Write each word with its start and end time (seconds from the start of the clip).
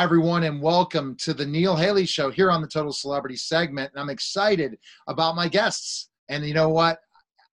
Hi, 0.00 0.04
everyone, 0.04 0.44
and 0.44 0.62
welcome 0.62 1.14
to 1.16 1.34
the 1.34 1.44
Neil 1.44 1.76
Haley 1.76 2.06
Show 2.06 2.30
here 2.30 2.50
on 2.50 2.62
the 2.62 2.66
Total 2.66 2.90
Celebrity 2.90 3.36
segment. 3.36 3.90
And 3.92 4.00
I'm 4.00 4.08
excited 4.08 4.78
about 5.08 5.36
my 5.36 5.46
guests. 5.46 6.08
And 6.30 6.42
you 6.42 6.54
know 6.54 6.70
what? 6.70 7.00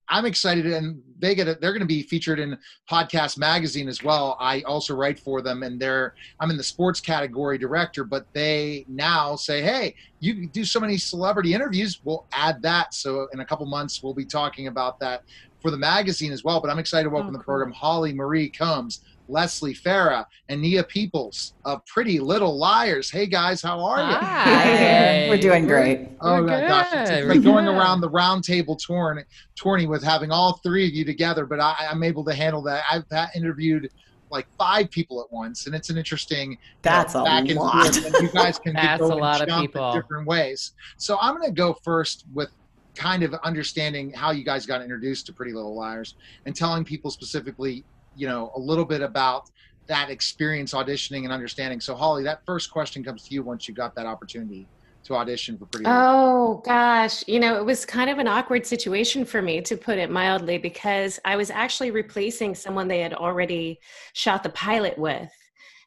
I'm 0.08 0.24
excited, 0.24 0.66
and 0.66 1.02
they 1.20 1.36
get 1.36 1.50
a, 1.50 1.56
they're 1.56 1.74
going 1.74 1.82
to 1.82 1.86
be 1.86 2.04
featured 2.04 2.40
in 2.40 2.58
Podcast 2.90 3.38
Magazine 3.38 3.90
as 3.90 4.02
well. 4.02 4.38
I 4.40 4.62
also 4.62 4.96
write 4.96 5.20
for 5.20 5.42
them, 5.42 5.64
and 5.64 5.78
they're 5.78 6.16
I'm 6.40 6.50
in 6.50 6.56
the 6.56 6.64
sports 6.64 7.02
category 7.02 7.58
director, 7.58 8.06
but 8.06 8.26
they 8.32 8.86
now 8.88 9.36
say, 9.36 9.62
"Hey, 9.62 9.94
you 10.22 10.48
do 10.48 10.64
so 10.64 10.80
many 10.80 10.98
celebrity 10.98 11.54
interviews, 11.54 12.00
we'll 12.06 12.28
add 12.32 12.62
that." 12.62 12.94
So 12.94 13.28
in 13.34 13.42
a 13.42 13.46
couple 13.46 13.66
months, 13.66 14.02
we'll 14.02 14.14
be 14.14 14.24
talking 14.24 14.68
about 14.68 15.02
that 15.02 15.24
for 15.62 15.70
the 15.70 15.78
magazine 15.78 16.32
as 16.32 16.46
well. 16.46 16.62
But 16.62 16.70
I'm 16.70 16.80
excited 16.80 17.04
to 17.04 17.10
welcome 17.10 17.28
oh, 17.28 17.32
cool. 17.32 17.40
the 17.40 17.44
program 17.44 17.74
Holly 17.74 18.14
Marie 18.14 18.50
Combs, 18.50 19.02
Lesley 19.28 19.74
Fera, 19.74 20.26
and 20.50 20.62
Nia 20.62 20.84
Peeples 20.84 21.54
of 21.66 21.86
Pretty 21.86 22.20
Little 22.20 22.58
Liars. 22.58 23.10
Hey 23.10 23.26
guys, 23.26 23.62
how 23.62 23.80
are 23.84 24.00
you? 24.00 24.16
Hi. 24.18 25.28
We're 25.30 25.38
doing 25.38 25.68
great. 25.68 26.10
Oh 26.22 26.42
my 26.42 26.62
gosh, 26.62 26.88
it's, 26.94 27.10
it's 27.10 27.28
like 27.28 27.44
going 27.44 27.68
around 27.68 28.02
the 28.02 28.10
roundtable 28.10 28.78
tour 28.78 29.26
tourney 29.56 29.88
with 29.88 30.04
having 30.04 30.32
all 30.32 30.60
three 30.64 30.88
of 30.88 30.94
you 30.94 31.06
together. 31.06 31.46
But 31.46 31.60
I, 31.60 31.88
am 31.92 32.04
able 32.04 32.24
to 32.26 32.34
handle 32.34 32.62
that. 32.64 32.84
I've 32.90 33.06
interviewed 33.36 33.90
like 34.30 34.48
five 34.58 34.90
people 34.92 35.22
at 35.22 35.32
once, 35.32 35.68
and 35.68 35.76
it's 35.76 35.90
an 35.90 35.98
interesting 35.98 36.58
that's 36.82 37.14
you 37.14 37.20
know, 37.20 37.26
back 37.26 37.46
a 37.46 37.50
and 37.50 37.60
lot. 37.60 37.96
Forth, 37.96 38.06
and 38.06 38.16
you 38.16 38.30
guys 38.30 38.60
can 38.60 38.74
that's 38.76 39.02
go 39.02 39.14
a 39.14 39.16
lot 39.16 39.42
of 39.42 39.62
people 39.62 39.94
different 39.94 40.28
ways. 40.28 40.74
So 40.98 41.18
I'm 41.22 41.36
going 41.36 41.48
to 41.48 41.56
go 41.56 41.74
first 41.84 42.26
with 42.34 42.50
kind 42.96 43.24
of 43.24 43.34
understanding 43.44 44.12
how 44.12 44.32
you 44.32 44.44
guys 44.44 44.66
got 44.66 44.82
introduced 44.82 45.28
to 45.28 45.34
Pretty 45.34 45.54
Little 45.54 45.76
Liars 45.76 46.16
and 46.46 46.56
telling 46.56 46.84
people 46.84 47.12
specifically 47.12 47.84
you 48.18 48.28
know 48.28 48.52
a 48.56 48.60
little 48.60 48.86
bit 48.86 49.02
about 49.02 49.50
that 49.88 50.10
experience 50.10 50.74
auditioning 50.74 51.24
and 51.24 51.32
understanding. 51.32 51.80
So 51.80 51.96
Holly, 51.96 52.24
that 52.24 52.46
first 52.46 52.72
question 52.72 53.04
comes 53.04 53.24
to 53.24 53.34
you 53.34 53.44
once 53.44 53.68
you 53.68 53.74
got 53.74 53.96
that 53.96 54.06
opportunity 54.06 54.68
to 55.06 55.16
audition 55.16 55.58
for 55.58 55.66
Pretty. 55.68 55.86
Oh 55.88 56.62
gosh, 56.66 57.24
you 57.28 57.40
know 57.40 57.58
it 57.58 57.66
was 57.66 57.86
kind 57.86 58.10
of 58.10 58.18
an 58.18 58.28
awkward 58.28 58.66
situation 58.66 59.24
for 59.24 59.42
me 59.42 59.62
to 59.62 59.78
put 59.78 59.98
it 59.98 60.10
mildly 60.10 60.58
because 60.58 61.20
I 61.24 61.36
was 61.36 61.50
actually 61.50 61.92
replacing 61.92 62.56
someone 62.56 62.88
they 62.88 63.00
had 63.00 63.14
already 63.14 63.80
shot 64.14 64.44
the 64.44 64.50
pilot 64.50 64.98
with. 64.98 65.32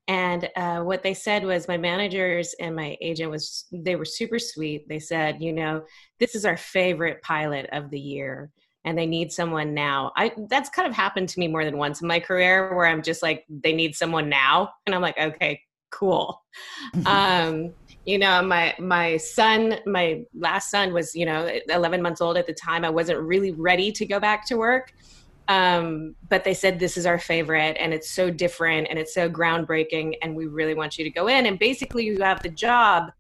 And 0.09 0.49
uh, 0.57 0.81
what 0.81 1.05
they 1.05 1.15
said 1.15 1.45
was, 1.45 1.69
my 1.69 1.77
managers 1.77 2.53
and 2.59 2.75
my 2.75 2.97
agent 3.01 3.31
was, 3.31 3.67
they 3.71 3.95
were 3.95 4.05
super 4.05 4.41
sweet. 4.41 4.89
They 4.89 4.99
said, 4.99 5.41
you 5.41 5.53
know, 5.53 5.85
this 6.19 6.35
is 6.35 6.45
our 6.45 6.57
favorite 6.57 7.23
pilot 7.23 7.69
of 7.71 7.91
the 7.91 8.01
year 8.01 8.51
and 8.85 8.97
they 8.97 9.07
need 9.07 9.33
someone 9.33 9.75
now. 9.75 10.13
I 10.17 10.33
that's 10.49 10.71
kind 10.71 10.89
of 10.89 10.95
happened 10.95 11.29
to 11.31 11.39
me 11.39 11.49
more 11.49 11.65
than 11.65 11.77
once 11.77 12.01
in 12.01 12.09
my 12.09 12.21
career 12.21 12.75
where 12.75 12.87
I'm 12.87 13.03
just 13.03 13.23
like 13.23 13.45
they 13.49 13.73
need 13.73 13.95
someone 13.95 14.29
now 14.29 14.71
and 14.87 14.95
I'm 14.95 15.03
like 15.03 15.19
okay, 15.19 15.61
cool. 15.91 16.43
um 17.07 17.73
you 18.07 18.19
know 18.19 18.43
my 18.43 18.75
my 18.79 19.17
son 19.19 19.77
my 19.87 20.23
last 20.35 20.71
son 20.71 20.93
was 20.93 21.15
you 21.15 21.27
know 21.27 21.51
11 21.69 22.03
months 22.03 22.21
old 22.21 22.37
at 22.37 22.47
the 22.47 22.55
time. 22.55 22.85
I 22.85 22.91
wasn't 22.91 23.21
really 23.21 23.53
ready 23.53 23.93
to 23.93 24.07
go 24.07 24.19
back 24.19 24.47
to 24.47 24.57
work 24.57 24.93
um, 25.51 26.15
but 26.29 26.45
they 26.45 26.55
said 26.55 26.79
this 26.79 26.97
is 26.97 27.07
our 27.07 27.19
favorite 27.19 27.77
and 27.81 27.93
it's 27.93 28.09
so 28.09 28.31
different 28.31 28.87
and 28.89 29.01
it's 29.01 29.13
so 29.13 29.29
groundbreaking 29.29 30.15
and 30.23 30.37
we 30.37 30.47
really 30.47 30.75
want 30.75 30.97
you 30.97 31.03
to 31.03 31.11
go 31.11 31.27
in. 31.27 31.47
And 31.47 31.59
basically 31.59 32.05
you 32.05 32.23
have 32.23 32.41
the 32.41 32.51
job 32.51 33.11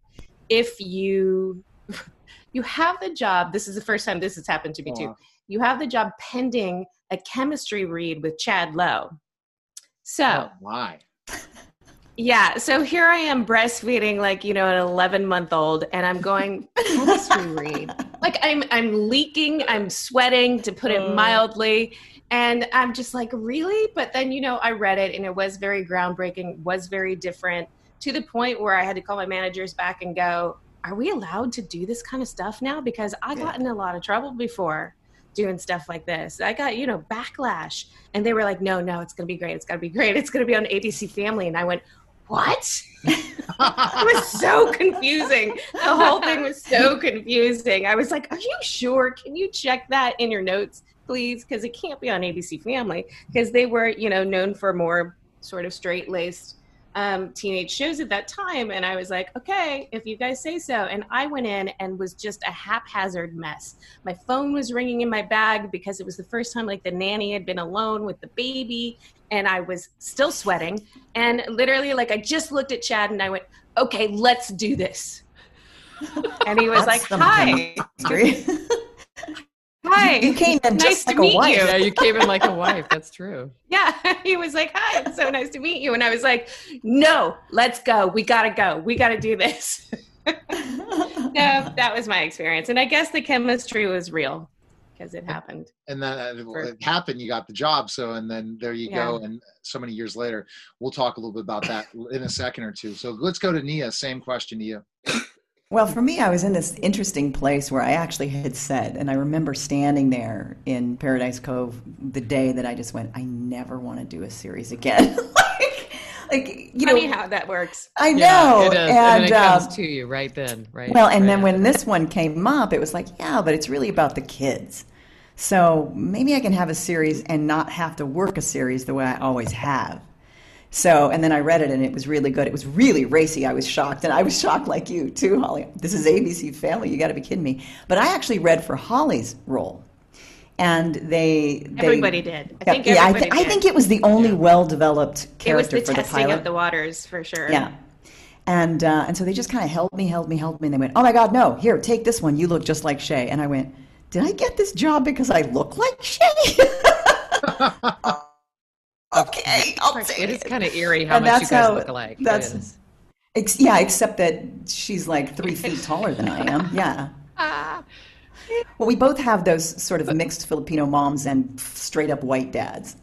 if 0.48 0.78
you 0.78 1.64
you 2.52 2.62
have 2.62 3.00
the 3.00 3.12
job. 3.12 3.52
This 3.52 3.66
is 3.66 3.74
the 3.74 3.80
first 3.80 4.06
time 4.06 4.20
this 4.20 4.36
has 4.36 4.46
happened 4.46 4.76
to 4.76 4.82
me 4.84 4.92
too 4.96 5.16
you 5.50 5.58
have 5.58 5.80
the 5.80 5.86
job 5.86 6.12
pending 6.20 6.86
a 7.10 7.18
chemistry 7.18 7.84
read 7.84 8.22
with 8.22 8.38
Chad 8.38 8.76
Lowe. 8.76 9.10
So, 10.04 10.24
oh, 10.24 10.50
why? 10.60 11.00
Yeah, 12.16 12.56
so 12.56 12.82
here 12.82 13.06
I 13.06 13.16
am 13.16 13.44
breastfeeding 13.44 14.18
like, 14.18 14.44
you 14.44 14.54
know, 14.54 14.66
an 14.66 14.78
11 14.78 15.26
month 15.26 15.52
old 15.52 15.84
and 15.92 16.06
I'm 16.06 16.20
going 16.20 16.68
chemistry 16.86 17.46
read. 17.48 17.92
Like 18.22 18.38
I'm 18.42 18.62
I'm 18.70 19.08
leaking, 19.08 19.64
I'm 19.66 19.90
sweating 19.90 20.60
to 20.62 20.70
put 20.70 20.92
it 20.92 21.00
oh. 21.00 21.14
mildly, 21.14 21.96
and 22.30 22.68
I'm 22.72 22.92
just 22.92 23.14
like, 23.14 23.30
"Really?" 23.32 23.88
But 23.94 24.12
then, 24.12 24.30
you 24.30 24.42
know, 24.42 24.58
I 24.58 24.72
read 24.72 24.98
it 24.98 25.14
and 25.16 25.24
it 25.24 25.34
was 25.34 25.56
very 25.56 25.84
groundbreaking, 25.84 26.58
was 26.58 26.86
very 26.86 27.16
different 27.16 27.68
to 28.00 28.12
the 28.12 28.22
point 28.22 28.60
where 28.60 28.76
I 28.76 28.84
had 28.84 28.94
to 28.96 29.02
call 29.02 29.16
my 29.16 29.26
managers 29.26 29.72
back 29.72 30.02
and 30.02 30.14
go, 30.14 30.58
"Are 30.84 30.94
we 30.94 31.10
allowed 31.10 31.52
to 31.54 31.62
do 31.62 31.86
this 31.86 32.02
kind 32.02 32.22
of 32.22 32.28
stuff 32.28 32.60
now 32.60 32.80
because 32.80 33.14
I 33.22 33.34
got 33.34 33.58
in 33.58 33.66
a 33.66 33.74
lot 33.74 33.96
of 33.96 34.02
trouble 34.02 34.32
before." 34.32 34.94
Doing 35.34 35.58
stuff 35.58 35.88
like 35.88 36.06
this. 36.06 36.40
I 36.40 36.52
got, 36.52 36.76
you 36.76 36.86
know, 36.86 37.04
backlash. 37.10 37.86
And 38.14 38.24
they 38.24 38.32
were 38.32 38.44
like, 38.44 38.60
no, 38.60 38.80
no, 38.80 39.00
it's 39.00 39.12
going 39.12 39.26
to 39.26 39.32
be 39.32 39.38
great. 39.38 39.54
It's 39.54 39.64
going 39.64 39.78
to 39.78 39.80
be 39.80 39.88
great. 39.88 40.16
It's 40.16 40.30
going 40.30 40.44
to 40.44 40.46
be 40.46 40.56
on 40.56 40.64
ABC 40.64 41.10
Family. 41.10 41.48
And 41.48 41.56
I 41.56 41.64
went, 41.64 41.82
what? 42.26 42.82
it 43.04 44.14
was 44.14 44.28
so 44.28 44.72
confusing. 44.72 45.58
The 45.72 45.96
whole 45.96 46.20
thing 46.20 46.42
was 46.42 46.62
so 46.62 46.98
confusing. 46.98 47.86
I 47.86 47.94
was 47.94 48.10
like, 48.10 48.30
are 48.30 48.38
you 48.38 48.56
sure? 48.62 49.10
Can 49.10 49.34
you 49.34 49.48
check 49.48 49.88
that 49.88 50.14
in 50.18 50.30
your 50.30 50.42
notes, 50.42 50.82
please? 51.06 51.44
Because 51.44 51.64
it 51.64 51.76
can't 51.80 52.00
be 52.00 52.10
on 52.10 52.22
ABC 52.22 52.62
Family 52.62 53.06
because 53.26 53.50
they 53.50 53.66
were, 53.66 53.88
you 53.88 54.10
know, 54.10 54.22
known 54.22 54.54
for 54.54 54.72
more 54.72 55.16
sort 55.40 55.64
of 55.64 55.72
straight 55.72 56.08
laced 56.08 56.56
um, 56.94 57.32
teenage 57.32 57.70
shows 57.70 58.00
at 58.00 58.08
that 58.08 58.28
time. 58.28 58.70
And 58.70 58.84
I 58.84 58.96
was 58.96 59.10
like, 59.10 59.34
okay, 59.36 59.88
if 59.92 60.04
you 60.06 60.16
guys 60.16 60.42
say 60.42 60.58
so. 60.58 60.74
And 60.74 61.04
I 61.10 61.26
went 61.26 61.46
in 61.46 61.68
and 61.80 61.98
was 61.98 62.14
just 62.14 62.42
a 62.44 62.50
haphazard 62.50 63.36
mess. 63.36 63.76
My 64.04 64.14
phone 64.14 64.52
was 64.52 64.72
ringing 64.72 65.02
in 65.02 65.08
my 65.08 65.22
bag 65.22 65.70
because 65.70 66.00
it 66.00 66.06
was 66.06 66.16
the 66.16 66.24
first 66.24 66.52
time 66.52 66.66
like 66.66 66.82
the 66.82 66.90
nanny 66.90 67.32
had 67.32 67.46
been 67.46 67.58
alone 67.58 68.04
with 68.04 68.20
the 68.20 68.26
baby 68.28 68.98
and 69.30 69.46
I 69.46 69.60
was 69.60 69.90
still 69.98 70.32
sweating. 70.32 70.84
And 71.14 71.44
literally, 71.48 71.94
like, 71.94 72.10
I 72.10 72.16
just 72.16 72.50
looked 72.50 72.72
at 72.72 72.82
Chad 72.82 73.10
and 73.10 73.22
I 73.22 73.30
went, 73.30 73.44
okay, 73.78 74.08
let's 74.08 74.48
do 74.48 74.76
this. 74.76 75.22
And 76.46 76.58
he 76.58 76.70
was 76.70 76.86
like, 76.86 77.02
hi. 77.02 77.76
Hi. 79.86 80.16
You, 80.18 80.34
came 80.34 80.60
in 80.62 80.76
nice 80.76 80.82
just 80.82 81.06
like 81.06 81.18
a 81.18 81.36
wife. 81.36 81.56
You. 81.56 81.64
Yeah, 81.64 81.76
you 81.76 81.92
came 81.92 82.16
in 82.16 82.26
like 82.26 82.44
a 82.44 82.52
wife. 82.52 82.86
That's 82.90 83.10
true. 83.10 83.50
Yeah. 83.68 83.92
He 84.24 84.36
was 84.36 84.52
like, 84.52 84.72
Hi, 84.74 85.00
it's 85.00 85.16
so 85.16 85.30
nice 85.30 85.48
to 85.50 85.60
meet 85.60 85.80
you. 85.80 85.94
And 85.94 86.02
I 86.02 86.10
was 86.10 86.22
like, 86.22 86.48
No, 86.82 87.36
let's 87.50 87.80
go. 87.80 88.08
We 88.08 88.22
gotta 88.22 88.50
go. 88.50 88.78
We 88.78 88.96
gotta 88.96 89.18
do 89.18 89.36
this. 89.36 89.90
no, 90.26 90.34
that 91.76 91.92
was 91.94 92.08
my 92.08 92.22
experience. 92.22 92.68
And 92.68 92.78
I 92.78 92.84
guess 92.84 93.10
the 93.10 93.22
chemistry 93.22 93.86
was 93.86 94.12
real 94.12 94.50
because 94.92 95.14
it 95.14 95.24
happened. 95.24 95.68
And 95.88 96.02
then 96.02 96.18
uh, 96.18 96.44
For, 96.44 96.62
it 96.62 96.82
happened, 96.82 97.20
you 97.20 97.28
got 97.28 97.46
the 97.46 97.52
job. 97.52 97.88
So, 97.88 98.12
and 98.12 98.30
then 98.30 98.58
there 98.60 98.74
you 98.74 98.90
yeah. 98.90 99.06
go. 99.06 99.16
And 99.18 99.40
so 99.62 99.78
many 99.78 99.92
years 99.92 100.14
later, 100.14 100.46
we'll 100.78 100.90
talk 100.90 101.16
a 101.16 101.20
little 101.20 101.32
bit 101.32 101.42
about 101.42 101.66
that 101.68 101.86
in 102.10 102.22
a 102.22 102.28
second 102.28 102.64
or 102.64 102.72
two. 102.72 102.94
So 102.94 103.12
let's 103.12 103.38
go 103.38 103.52
to 103.52 103.62
Nia. 103.62 103.90
Same 103.92 104.20
question 104.20 104.58
to 104.58 104.64
you. 104.64 104.84
Well, 105.72 105.86
for 105.86 106.02
me, 106.02 106.18
I 106.18 106.30
was 106.30 106.42
in 106.42 106.52
this 106.52 106.74
interesting 106.82 107.32
place 107.32 107.70
where 107.70 107.80
I 107.80 107.92
actually 107.92 108.28
had 108.28 108.56
said, 108.56 108.96
and 108.96 109.08
I 109.08 109.14
remember 109.14 109.54
standing 109.54 110.10
there 110.10 110.56
in 110.66 110.96
Paradise 110.96 111.38
Cove 111.38 111.80
the 112.10 112.20
day 112.20 112.50
that 112.50 112.66
I 112.66 112.74
just 112.74 112.92
went, 112.92 113.12
I 113.14 113.22
never 113.22 113.78
want 113.78 114.00
to 114.00 114.04
do 114.04 114.24
a 114.24 114.30
series 114.30 114.72
again. 114.72 115.16
like, 115.36 115.92
like, 116.28 116.70
you 116.74 116.88
Funny 116.88 117.06
know 117.06 117.12
how 117.12 117.28
that 117.28 117.46
works. 117.46 117.88
I 117.96 118.12
know, 118.12 118.18
yeah, 118.18 118.62
it 118.62 118.72
is. 118.72 118.78
and, 118.78 118.90
and 118.90 119.24
it 119.26 119.30
comes 119.30 119.66
um, 119.66 119.72
to 119.74 119.82
you 119.82 120.08
right 120.08 120.34
then, 120.34 120.66
right? 120.72 120.92
Well, 120.92 121.06
and 121.06 121.20
right 121.20 121.26
then 121.28 121.42
when 121.42 121.62
this 121.62 121.86
one 121.86 122.08
came 122.08 122.48
up, 122.48 122.72
it 122.72 122.80
was 122.80 122.92
like, 122.92 123.06
yeah, 123.20 123.40
but 123.40 123.54
it's 123.54 123.68
really 123.68 123.90
about 123.90 124.16
the 124.16 124.22
kids. 124.22 124.86
So 125.36 125.92
maybe 125.94 126.34
I 126.34 126.40
can 126.40 126.52
have 126.52 126.68
a 126.68 126.74
series 126.74 127.22
and 127.22 127.46
not 127.46 127.70
have 127.70 127.94
to 127.96 128.06
work 128.06 128.36
a 128.36 128.42
series 128.42 128.86
the 128.86 128.94
way 128.94 129.04
I 129.04 129.18
always 129.18 129.52
have. 129.52 130.02
So, 130.70 131.10
and 131.10 131.22
then 131.22 131.32
I 131.32 131.40
read 131.40 131.62
it 131.62 131.70
and 131.70 131.84
it 131.84 131.92
was 131.92 132.06
really 132.06 132.30
good. 132.30 132.46
It 132.46 132.52
was 132.52 132.64
really 132.64 133.04
racy. 133.04 133.44
I 133.44 133.52
was 133.52 133.66
shocked. 133.66 134.04
And 134.04 134.12
I 134.12 134.22
was 134.22 134.38
shocked 134.40 134.68
like 134.68 134.88
you 134.88 135.10
too, 135.10 135.40
Holly. 135.40 135.66
This 135.76 135.92
is 135.92 136.06
ABC 136.06 136.54
Family. 136.54 136.88
You 136.88 136.96
got 136.96 137.08
to 137.08 137.14
be 137.14 137.20
kidding 137.20 137.42
me. 137.42 137.66
But 137.88 137.98
I 137.98 138.14
actually 138.14 138.38
read 138.38 138.64
for 138.64 138.76
Holly's 138.76 139.36
role. 139.46 139.84
And 140.58 140.94
they, 140.94 141.66
they 141.70 141.86
everybody 141.86 142.20
did. 142.20 142.54
I 142.60 142.64
think 142.64 142.86
yeah, 142.86 143.06
I, 143.06 143.12
th- 143.14 143.32
I, 143.32 143.44
think 143.44 143.64
it 143.64 143.74
was 143.74 143.88
the 143.88 144.02
only 144.02 144.28
yeah. 144.28 144.34
well-developed 144.34 145.38
character 145.38 145.76
it 145.76 145.80
was 145.80 145.86
the 145.86 145.92
for 145.94 146.02
testing 146.02 146.18
the 146.18 146.24
pilot. 146.24 146.38
of 146.38 146.44
the 146.44 146.52
waters 146.52 147.06
for 147.06 147.24
sure. 147.24 147.50
Yeah, 147.50 147.72
and 148.46 148.84
uh, 148.84 149.06
and 149.08 149.16
so 149.16 149.24
they 149.24 149.32
just 149.32 149.48
kind 149.48 149.64
of 149.64 149.70
held 149.70 149.90
me, 149.94 150.06
held 150.06 150.28
me, 150.28 150.36
held 150.36 150.60
me, 150.60 150.66
and 150.66 150.74
they 150.74 150.78
went, 150.78 150.92
"Oh 150.96 151.02
my 151.02 151.12
God, 151.12 151.32
no! 151.32 151.54
Here, 151.54 151.78
take 151.78 152.04
this 152.04 152.20
one. 152.20 152.36
You 152.36 152.46
look 152.46 152.62
just 152.62 152.84
like 152.84 153.00
Shay." 153.00 153.30
And 153.30 153.40
I 153.40 153.46
went, 153.46 153.74
"Did 154.10 154.22
I 154.22 154.32
get 154.32 154.58
this 154.58 154.72
job 154.72 155.02
because 155.02 155.30
I 155.30 155.40
look 155.40 155.78
like 155.78 156.02
Shay?" 156.02 156.26
okay, 159.16 159.74
I'll 159.80 159.92
take 159.94 160.18
it. 160.18 160.22
It 160.22 160.30
is 160.30 160.42
kind 160.42 160.64
of 160.64 160.74
eerie 160.74 161.04
how 161.04 161.16
and 161.16 161.24
much 161.24 161.42
you 161.42 161.48
guys 161.48 161.66
how, 161.66 161.74
look 161.74 161.88
alike. 161.88 162.18
That's 162.20 162.78
ex- 163.34 163.60
yeah, 163.60 163.78
except 163.78 164.16
that 164.18 164.44
she's 164.66 165.08
like 165.08 165.36
three 165.36 165.54
feet 165.54 165.82
taller 165.82 166.14
than 166.14 166.28
I 166.28 166.50
am. 166.50 166.70
Yeah. 166.72 167.08
Well, 168.78 168.88
we 168.88 168.96
both 168.96 169.18
have 169.18 169.44
those 169.44 169.80
sort 169.80 170.00
of 170.00 170.12
mixed 170.14 170.46
Filipino 170.48 170.84
moms 170.84 171.26
and 171.26 171.58
straight 171.60 172.10
up 172.10 172.24
white 172.24 172.50
dads. 172.50 172.96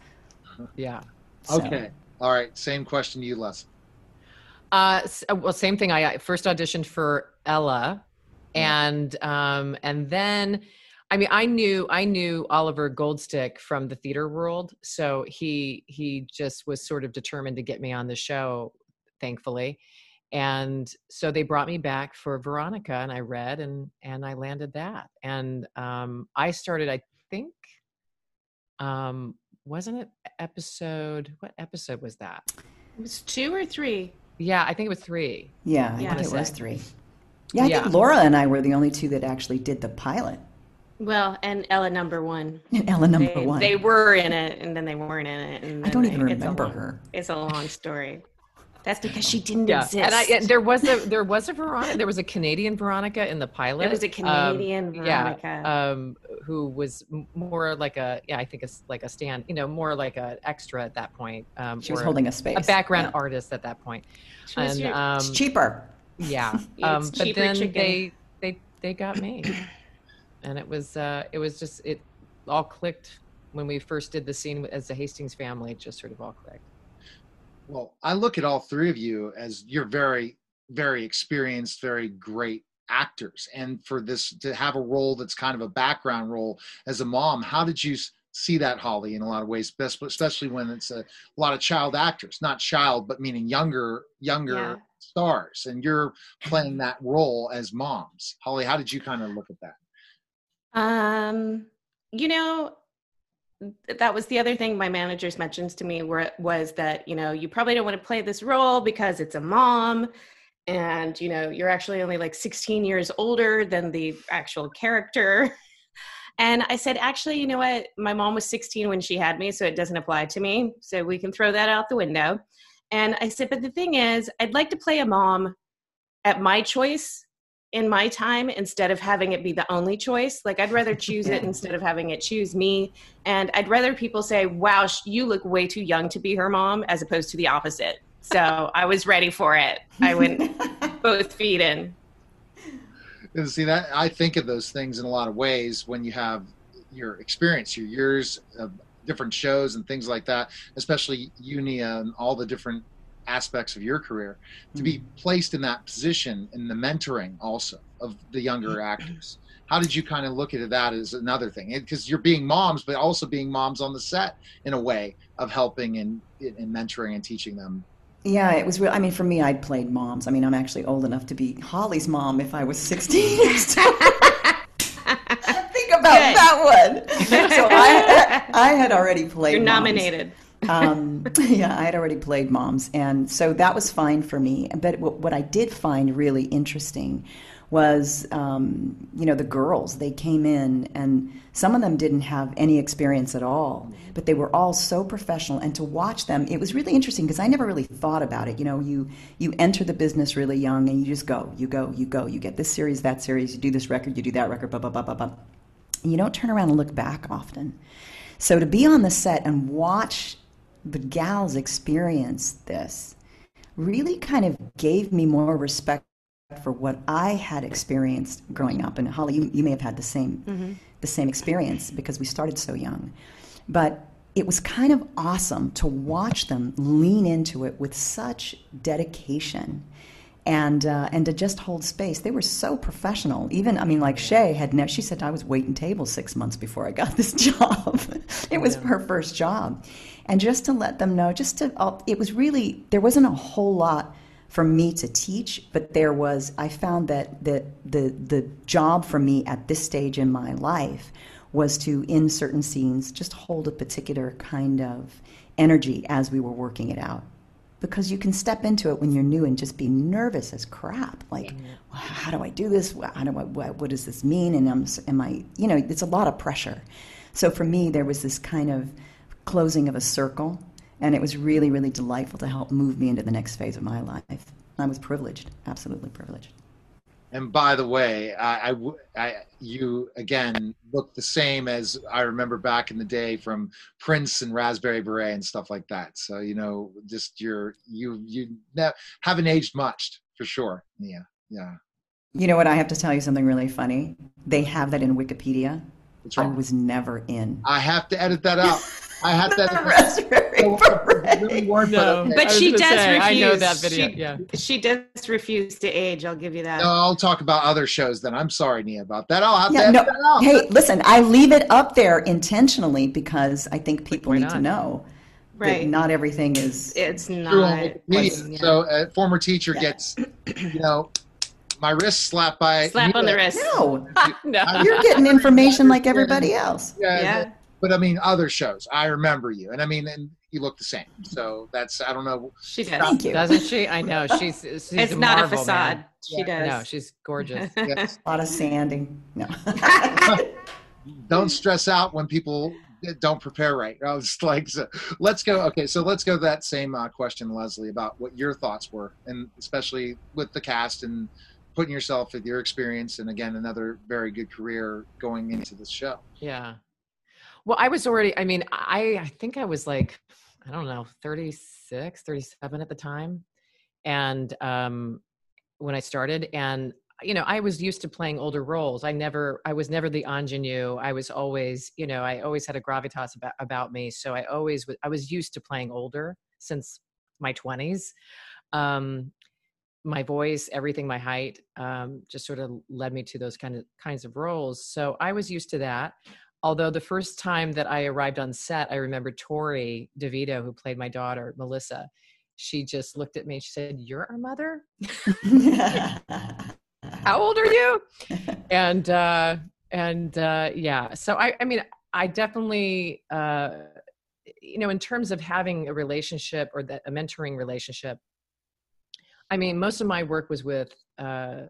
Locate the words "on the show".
17.94-18.74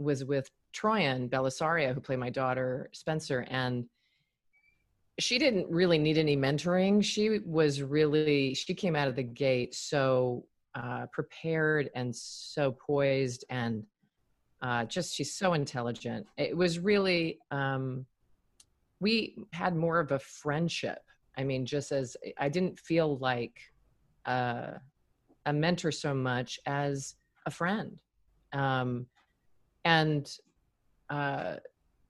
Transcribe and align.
was 0.00 0.24
with 0.24 0.50
Troian 0.74 1.28
Bellisario, 1.28 1.94
who 1.94 2.00
played 2.00 2.18
my 2.18 2.30
daughter 2.30 2.90
Spencer, 2.92 3.46
and 3.48 3.84
she 5.18 5.38
didn't 5.38 5.68
really 5.68 5.98
need 5.98 6.18
any 6.18 6.36
mentoring. 6.36 7.04
She 7.04 7.40
was 7.44 7.82
really 7.82 8.54
she 8.54 8.74
came 8.74 8.96
out 8.96 9.08
of 9.08 9.16
the 9.16 9.22
gate 9.22 9.74
so 9.74 10.44
uh, 10.74 11.06
prepared 11.12 11.90
and 11.94 12.14
so 12.14 12.72
poised 12.72 13.44
and 13.50 13.84
uh, 14.62 14.84
just 14.84 15.14
she's 15.14 15.34
so 15.34 15.52
intelligent. 15.52 16.26
It 16.36 16.56
was 16.56 16.78
really 16.78 17.38
um, 17.50 18.06
we 19.00 19.36
had 19.52 19.74
more 19.74 20.00
of 20.00 20.12
a 20.12 20.18
friendship. 20.18 21.00
I 21.36 21.44
mean, 21.44 21.64
just 21.64 21.92
as 21.92 22.16
I 22.38 22.48
didn't 22.48 22.78
feel 22.78 23.18
like 23.18 23.58
uh, 24.26 24.72
a 25.46 25.52
mentor 25.52 25.92
so 25.92 26.14
much 26.14 26.60
as 26.66 27.14
a 27.46 27.50
friend, 27.50 27.98
um, 28.52 29.06
and 29.84 30.30
uh, 31.08 31.56